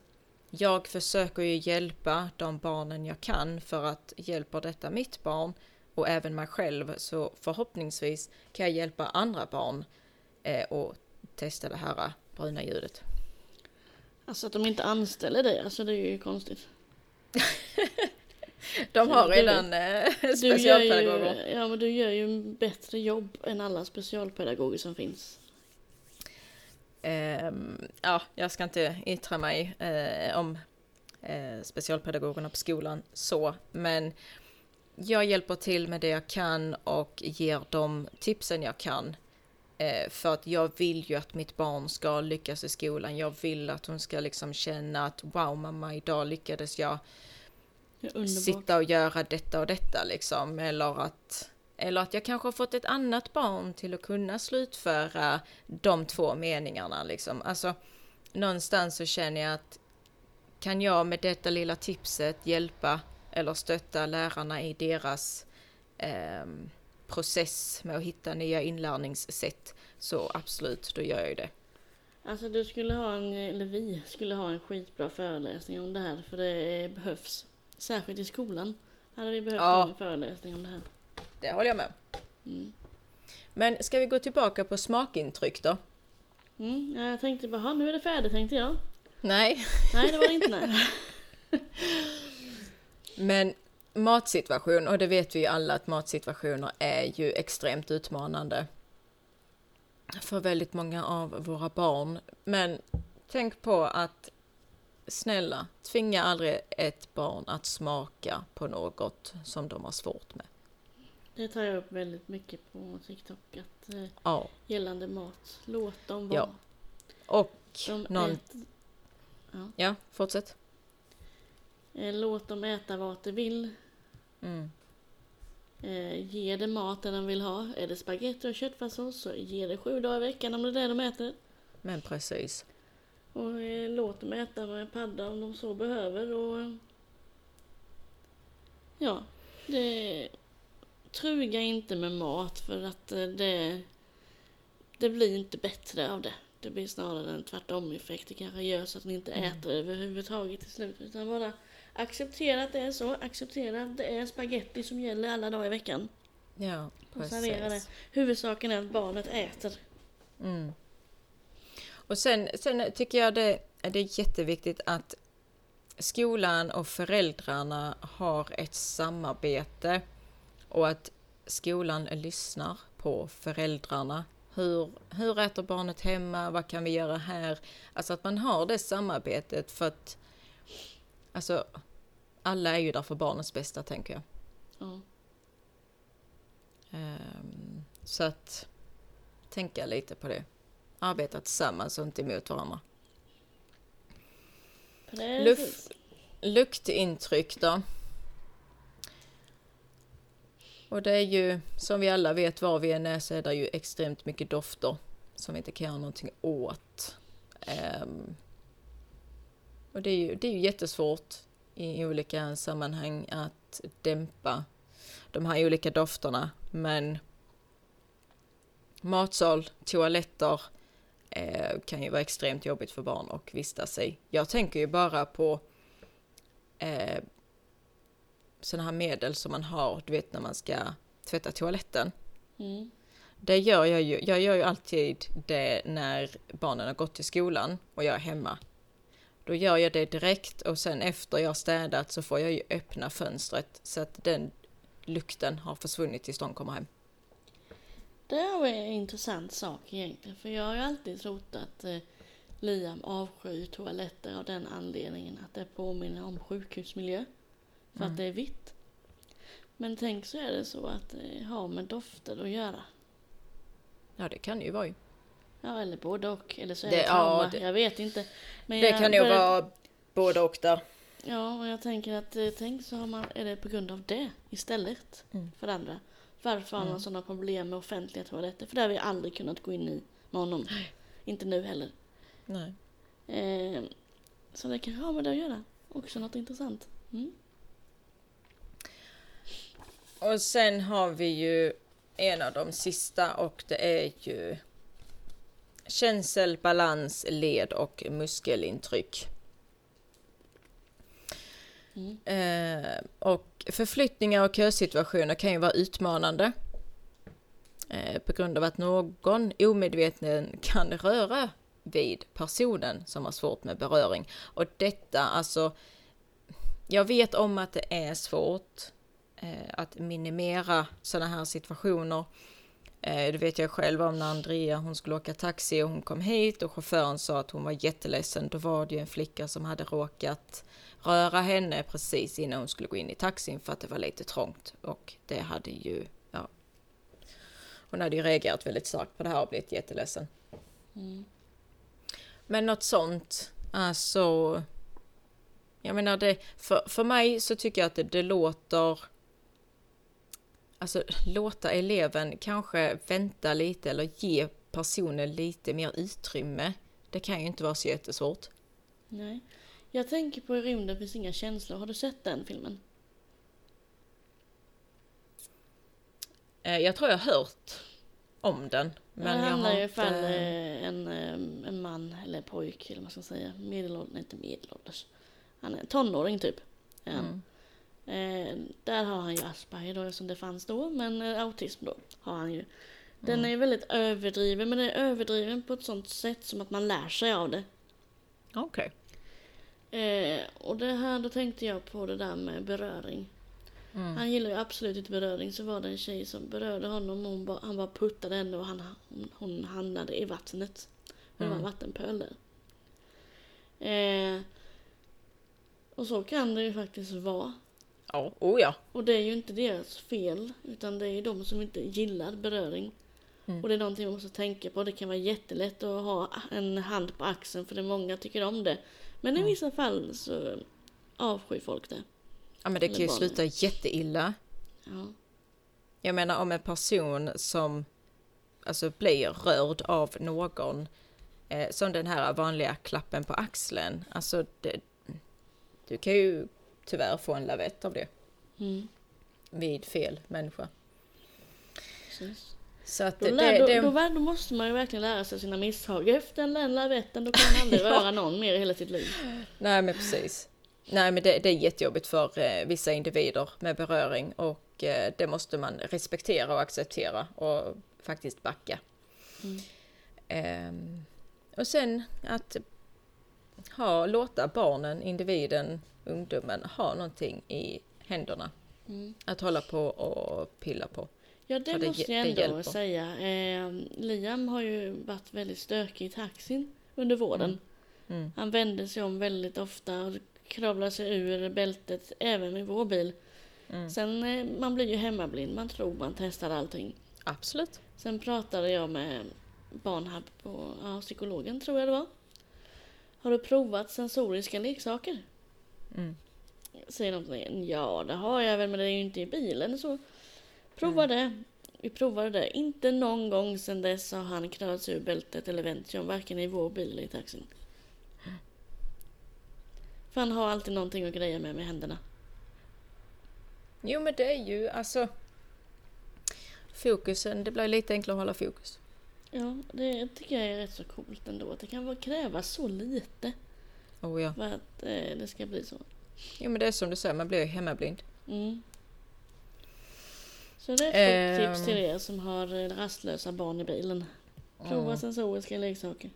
[0.49, 5.53] jag försöker ju hjälpa de barnen jag kan för att hjälper detta mitt barn
[5.95, 9.85] och även mig själv så förhoppningsvis kan jag hjälpa andra barn
[10.43, 10.95] eh, och
[11.35, 13.03] testa det här bruna ljudet.
[14.25, 16.67] Alltså att de inte anställer dig, alltså det är ju konstigt.
[18.91, 21.47] de har redan du, eh, specialpedagoger.
[21.47, 25.39] Ju, ja men du gör ju bättre jobb än alla specialpedagoger som finns.
[27.03, 30.57] Um, ja, jag ska inte yttra mig uh, om
[31.29, 34.13] uh, specialpedagogerna på skolan så, men
[34.95, 39.15] jag hjälper till med det jag kan och ger de tipsen jag kan.
[39.81, 43.17] Uh, för att jag vill ju att mitt barn ska lyckas i skolan.
[43.17, 46.97] Jag vill att hon ska liksom känna att wow mamma, idag lyckades jag
[48.45, 50.59] sitta och göra detta och detta liksom.
[50.59, 51.50] Eller att
[51.81, 56.35] eller att jag kanske har fått ett annat barn till att kunna slutföra de två
[56.35, 57.41] meningarna liksom.
[57.41, 57.73] Alltså
[58.33, 59.79] någonstans så känner jag att
[60.59, 62.99] kan jag med detta lilla tipset hjälpa
[63.31, 65.45] eller stötta lärarna i deras
[65.97, 66.45] eh,
[67.07, 71.49] process med att hitta nya inlärningssätt så absolut, då gör jag ju det.
[72.23, 76.23] Alltså du skulle ha en, eller vi skulle ha en skitbra föreläsning om det här
[76.29, 77.45] för det behövs.
[77.77, 78.73] Särskilt i skolan
[79.15, 79.89] hade vi behövt ja.
[79.89, 80.81] en föreläsning om det här.
[81.41, 81.93] Det håller jag med.
[82.45, 82.73] Mm.
[83.53, 85.77] Men ska vi gå tillbaka på smakintryck då?
[86.59, 88.75] Mm, jag tänkte bara, nu är det färdigt tänkte jag.
[89.21, 89.65] Nej.
[89.93, 90.67] Nej, det var det inte.
[90.67, 90.87] Nej.
[93.17, 93.53] Men
[93.93, 98.67] matsituation, och det vet vi ju alla att matsituationer är ju extremt utmanande.
[100.21, 102.19] För väldigt många av våra barn.
[102.43, 102.81] Men
[103.27, 104.29] tänk på att
[105.07, 110.45] snälla, tvinga aldrig ett barn att smaka på något som de har svårt med.
[111.41, 113.57] Det tar jag upp väldigt mycket på TikTok.
[113.57, 114.49] Att, eh, ja.
[114.67, 115.59] Gällande mat.
[115.65, 116.39] Låt dem vara.
[116.39, 116.49] Ja.
[117.25, 118.31] Och de någon...
[118.31, 118.61] Äter...
[119.51, 119.71] Ja.
[119.75, 120.55] ja, fortsätt.
[121.93, 123.69] Eh, låt dem äta vad de vill.
[124.41, 124.71] Mm.
[125.81, 127.67] Eh, ge det mat den vill ha.
[127.77, 130.73] Är det spagetti och köttfärssås så ge det sju dagar i veckan om det är
[130.73, 131.33] det de äter.
[131.81, 132.65] Men precis.
[133.33, 136.33] Och eh, låt dem äta med padda om de så behöver.
[136.33, 136.71] Och,
[138.97, 139.23] ja,
[139.67, 140.29] det
[141.11, 143.81] truga inte med mat för att eh, det,
[144.97, 146.33] det blir inte bättre av det.
[146.59, 148.27] Det blir snarare en tvärtom effekt.
[148.27, 149.57] Det kanske gör så att ni inte mm.
[149.57, 151.01] äter överhuvudtaget till slut.
[151.01, 151.53] Utan bara
[151.93, 153.13] acceptera att det är så.
[153.13, 156.09] Acceptera att det är spaghetti som gäller alla dagar i veckan.
[156.55, 157.41] Ja, precis.
[157.41, 157.81] Det.
[158.11, 159.73] Huvudsaken är att barnet äter.
[160.39, 160.73] Mm.
[161.93, 165.15] Och sen, sen tycker jag det, det är jätteviktigt att
[165.97, 170.01] skolan och föräldrarna har ett samarbete
[170.71, 171.11] och att
[171.45, 174.25] skolan lyssnar på föräldrarna.
[174.53, 176.51] Hur, hur äter barnet hemma?
[176.51, 177.59] Vad kan vi göra här?
[177.93, 180.17] Alltså att man har det samarbetet för att
[181.31, 181.65] alltså
[182.43, 184.21] alla är ju där för barnets bästa tänker jag.
[184.87, 185.01] Mm.
[186.91, 188.67] Um, så att
[189.49, 190.43] tänka lite på det.
[190.99, 192.79] Arbeta tillsammans och inte emot varandra.
[195.43, 195.91] Luft,
[196.41, 197.81] luktintryck då?
[200.91, 203.53] Och det är ju, som vi alla vet var vi än är så är det
[203.53, 204.97] ju extremt mycket dofter
[205.35, 207.17] som vi inte kan göra någonting åt.
[208.01, 208.35] Um,
[209.91, 211.35] och det är, ju, det är ju jättesvårt
[211.75, 214.65] i olika sammanhang att dämpa
[215.31, 216.51] de här olika dofterna.
[216.71, 217.17] Men
[219.01, 220.61] matsal, toaletter
[221.29, 224.17] eh, kan ju vara extremt jobbigt för barn att vistas i.
[224.29, 225.59] Jag tänker ju bara på
[226.77, 227.23] eh,
[228.61, 230.75] sådana här medel som man har, du vet när man ska
[231.25, 232.11] tvätta toaletten.
[232.57, 232.91] Mm.
[233.39, 234.19] Det gör jag ju.
[234.23, 238.57] Jag gör ju alltid det när barnen har gått till skolan och jag är hemma.
[239.43, 243.09] Då gör jag det direkt och sen efter jag städat så får jag ju öppna
[243.09, 244.51] fönstret så att den
[245.01, 246.87] lukten har försvunnit tills de kommer hem.
[248.27, 250.37] Det är en intressant sak egentligen.
[250.37, 251.97] För jag har ju alltid trott att eh,
[252.59, 257.25] Liam avskyr toaletter av den anledningen att det påminner om sjukhusmiljö.
[257.93, 258.11] För Mm.
[258.11, 258.73] att det är vitt.
[259.77, 262.81] Men tänk så är det så att det har med dofter att göra.
[264.15, 264.93] Ja, det kan ju vara ju.
[265.61, 266.59] Ja, eller både och.
[266.59, 267.43] Eller så är Det- det, trauma.
[267.43, 268.25] ja, det- jag vet inte.
[268.65, 269.69] Men Det kan nog började- vara
[270.13, 270.81] både och där.
[271.25, 274.03] Ja, och jag tänker att eh, tänk så har man, är det på grund av
[274.05, 275.51] det istället Mm.
[275.59, 275.99] för det andra.
[276.43, 276.99] Varför har man Mm.
[276.99, 278.65] sådana problem med offentliga toaletter?
[278.65, 280.67] För det har vi aldrig kunnat gå in i med honom.
[281.25, 281.89] Inte nu heller.
[282.45, 282.73] Nej.
[283.27, 283.83] Eh,
[284.53, 285.63] så det kanske har med det att göra.
[285.89, 286.87] Också något intressant.
[287.13, 287.31] Mm.
[290.21, 291.73] Och sen har vi ju
[292.17, 294.57] en av de sista och det är ju
[295.87, 299.27] känsel, balans, led och muskelintryck.
[301.93, 302.17] Mm.
[302.25, 306.51] Eh, och förflyttningar och kösituationer kan ju vara utmanande.
[307.89, 311.49] Eh, på grund av att någon omedveten kan röra
[311.83, 314.27] vid personen som har svårt med beröring.
[314.37, 315.75] Och detta alltså,
[316.87, 318.91] jag vet om att det är svårt
[319.73, 322.25] att minimera sådana här situationer.
[323.01, 326.21] Eh, det vet jag själv om när Andrea hon skulle åka taxi och hon kom
[326.21, 328.47] hit och chauffören sa att hon var jätteledsen.
[328.47, 330.63] Då var det ju en flicka som hade råkat
[331.03, 334.23] röra henne precis innan hon skulle gå in i taxin för att det var lite
[334.23, 334.73] trångt.
[334.81, 336.47] Och det hade ju, ja.
[337.89, 340.27] Hon hade ju reagerat väldigt starkt på det här och blivit jätteledsen.
[340.95, 341.25] Mm.
[342.47, 344.63] Men något sånt, alltså.
[345.81, 348.99] Jag menar det, för, för mig så tycker jag att det, det låter.
[350.81, 356.73] Alltså låta eleven kanske vänta lite eller ge personen lite mer utrymme.
[357.09, 358.49] Det kan ju inte vara så jättesvårt.
[359.09, 359.39] Nej.
[359.91, 361.77] Jag tänker på I rymden finns inga känslor.
[361.77, 362.79] Har du sett den filmen?
[366.63, 367.71] Eh, Jag tror jag har hört
[368.41, 368.91] om den.
[369.13, 371.33] Men det handlar ju ifall eh, en, eh,
[371.67, 373.53] en man eller pojk eller vad man ska säga.
[373.59, 375.05] Medelålders, nej inte medelålders.
[375.59, 376.55] Han är tonåring typ.
[377.05, 377.41] Mm.
[378.05, 380.89] Eh, där har han ju Asperger då som det fanns då.
[380.89, 382.65] Men eh, autism då har han ju.
[383.19, 383.45] Den Mm.
[383.45, 384.69] är ju väldigt överdriven.
[384.69, 387.63] Men den är överdriven på ett sånt sätt som att man lär sig av det.
[388.53, 388.91] Okej.
[389.91, 393.27] Eh, och det här, då tänkte jag på det där med beröring.
[393.93, 394.17] Mm.
[394.17, 395.53] Han gillar ju absolut inte beröring.
[395.53, 398.65] Så var det en tjej som berörde honom och bara, han bara puttade henne och
[398.65, 400.89] han, hon, hon hamnade i vattnet.
[401.37, 401.63] För det var en Mm.
[401.63, 402.33] vattenpöl där.
[403.79, 404.41] Eh,
[405.95, 407.53] och så kan det ju faktiskt vara.
[408.13, 408.75] Ja, oh ja.
[408.91, 410.53] Och det är ju inte deras fel.
[410.63, 412.91] Utan det är ju de som inte gillar beröring.
[413.45, 413.63] Mm.
[413.63, 414.83] Och det är någonting man måste tänka på.
[414.83, 418.63] Det kan vara jättelätt att ha en hand på axeln för det många tycker om
[418.63, 418.77] det.
[419.21, 419.49] Men i Mm.
[419.49, 420.55] vissa fall så
[421.17, 422.03] avskyr folk det.
[422.63, 423.17] Ja men det Eller kan ju barnen.
[423.29, 424.33] sluta jätteilla.
[424.83, 425.07] Ja.
[426.01, 427.85] Jag menar om en person som
[428.63, 430.87] alltså blir rörd av någon
[431.49, 434.05] eh, som den här vanliga klappen på axeln.
[434.11, 434.79] Alltså det,
[435.87, 436.47] du kan ju
[436.91, 438.07] tyvärr få en lavett av det
[438.59, 438.87] Mm,
[439.49, 440.67] vid fel människa.
[442.07, 442.55] precis.
[442.85, 445.39] Så att Då, det, lär, då, det, då, då måste man ju verkligen lära sig
[445.39, 446.09] sina misstag.
[446.09, 449.07] Efter den lavetten då kan man aldrig röra någon mer i hela sitt liv.
[449.57, 450.49] Nej men precis.
[450.85, 455.27] Nej men det, det är jättejobbigt för eh, vissa individer med beröring och eh, det
[455.27, 458.79] måste man respektera och acceptera och faktiskt backa.
[459.43, 459.59] Mm.
[460.27, 461.05] Ehm,
[461.57, 462.57] och sen att
[463.77, 468.51] ha, låta barnen, individen, ungdomen ha någonting i händerna
[468.87, 469.13] Mm.
[469.25, 471.07] att hålla på och pilla på.
[471.47, 472.61] Ja det, det måste jag ändå hjälper.
[472.61, 473.17] säga.
[473.19, 477.59] Eh, Liam har ju varit väldigt stökig i taxin under våren.
[478.07, 478.31] Mm.
[478.35, 480.13] Han vände sig om väldigt ofta och
[480.47, 483.13] kravlade sig ur bältet även i vår bil.
[483.69, 483.89] Mm.
[483.89, 486.95] Sen eh, man blir ju hemmablind, man tror man testar allting.
[487.23, 487.79] Absolut.
[487.95, 489.25] Sen pratade jag med
[489.71, 492.05] barn här på ja, psykologen tror jag det var.
[493.21, 495.17] Har du provat sensoriska leksaker?
[495.97, 496.15] Mm.
[496.87, 497.69] Säger de till mig.
[497.69, 499.77] Ja, det har jag väl, men det är ju inte i bilen.
[499.77, 499.97] Så
[500.75, 501.43] prova det.
[501.77, 502.57] Vi provade det.
[502.57, 506.07] Inte någon gång sedan dess har han kravlat sig ur bältet eller vänt sig om,
[506.07, 507.47] varken i vår bil eller i taxin.
[510.11, 511.97] För han har alltid någonting att greja med med händerna.
[513.81, 515.07] Jo men det är ju alltså
[516.73, 518.79] fokusen, det blir lite enklare att hålla fokus.
[519.31, 521.51] Ja, det tycker jag är rätt så coolt ändå.
[521.51, 523.31] Att det kan krävas så lite
[524.01, 524.33] Oh, ja.
[524.33, 525.75] för att eh, det ska bli så.
[526.39, 528.03] Jo men det är som du säger, man blir ju hemmablind.
[528.27, 528.61] Mm.
[530.57, 531.53] Så det är ett Ehm.
[531.55, 534.05] tips till er som har eh, rastlösa barn i bilen.
[534.57, 534.97] Prova Mm.
[534.97, 536.09] sensoriska leksaker.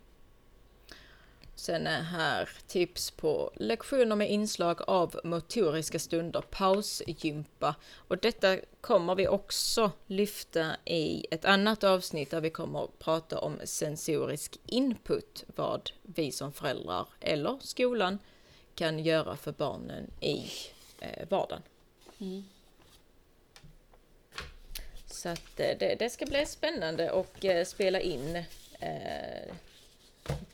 [1.56, 7.76] Sen är här tips på lektioner med inslag av motoriska stunder, pausgympa.
[7.94, 13.40] Och detta kommer vi också lyfta i ett annat avsnitt där vi kommer att prata
[13.40, 18.20] om sensorisk input, vad vi som föräldrar eller skolan
[18.76, 20.52] kan göra för barnen i
[21.00, 21.62] eh, vardagen.
[22.18, 22.44] Mm.
[25.06, 28.36] Så att eh, det, det ska bli spännande och eh, spela in
[28.80, 29.54] eh,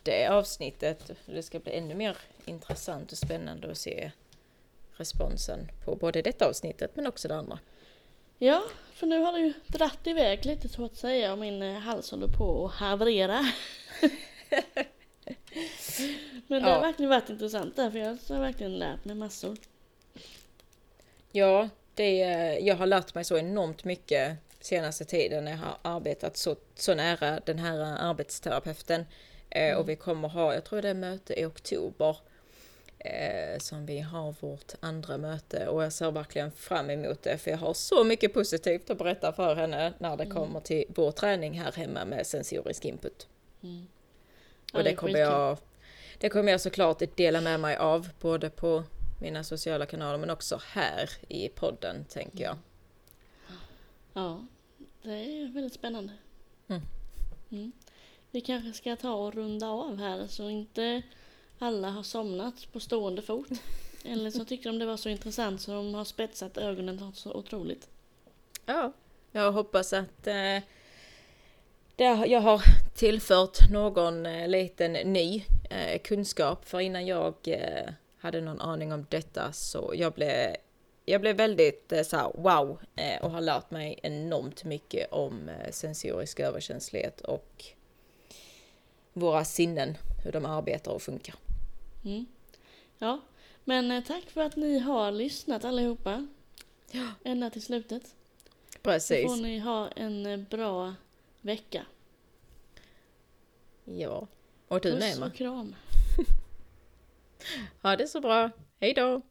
[0.04, 1.12] det avsnittet.
[1.26, 4.12] Det ska bli ännu mer intressant och spännande att se
[4.98, 7.60] responsen på både detta avsnittet men också det andra.
[8.38, 11.74] Ja, för nu har det ju dratt iväg lite så att säga och min eh,
[11.80, 13.46] hals håller på att haverera.
[16.48, 16.74] Men det Ja.
[16.76, 19.58] har verkligen varit intressant där för jag har verkligen lärt mig massor.
[21.32, 25.78] Ja, det, eh, jag har lärt mig så enormt mycket senaste tiden när jag har
[25.82, 29.06] arbetat så, så nära den här arbetsterapeuten.
[29.52, 32.18] Eh, Och vi kommer ha, jag tror det är möte i oktober
[33.00, 37.52] eh, som vi har vårt andra möte och jag ser verkligen fram emot det för
[37.52, 41.60] jag har så mycket positivt att berätta för henne när det kommer till vår träning
[41.62, 43.28] här hemma med sensorisk input.
[43.64, 43.88] Mm.
[44.74, 45.58] Ja, Och det kommer jag,
[46.18, 48.84] det kommer jag såklart dela med mig av både på
[49.22, 52.58] mina sociala kanaler men också här i podden tänker jag.
[54.14, 54.46] Ja,
[55.04, 56.14] det är väldigt spännande.
[56.68, 57.72] Mm.
[58.32, 61.02] Vi kanske ska ta och runda av här så inte
[61.60, 63.50] alla har somnat på stående fot.
[64.06, 67.90] Eller så tyckte de det var så intressant så de har spetsat ögonen så otroligt.
[68.66, 68.94] Ja,
[69.32, 70.60] jag hoppas att eh,
[71.96, 72.62] det, jag har
[72.96, 76.66] tillfört någon eh, liten ny eh, kunskap.
[76.66, 80.56] För innan jag eh, hade någon aning om detta så jag blev,
[81.06, 85.50] jag blev väldigt eh, så här, wow eh, och har lärt mig enormt mycket om
[85.50, 87.66] eh, sensorisk överkänslighet och
[89.14, 91.36] våra sinnen, hur de arbetar och funkar.
[92.06, 92.26] Mm.
[92.98, 93.22] Ja,
[93.64, 96.28] men eh, tack för att ni har lyssnat allihopa.
[96.92, 97.08] Ja.
[97.24, 98.16] Ända till slutet.
[98.82, 99.26] Precis.
[99.26, 100.94] får ni ha en eh, bra
[101.42, 101.86] vecka.
[103.86, 104.28] Ja.
[104.68, 105.76] Och du med Puss och kram.
[107.82, 108.50] Ha det så bra.
[108.80, 109.22] Hej då!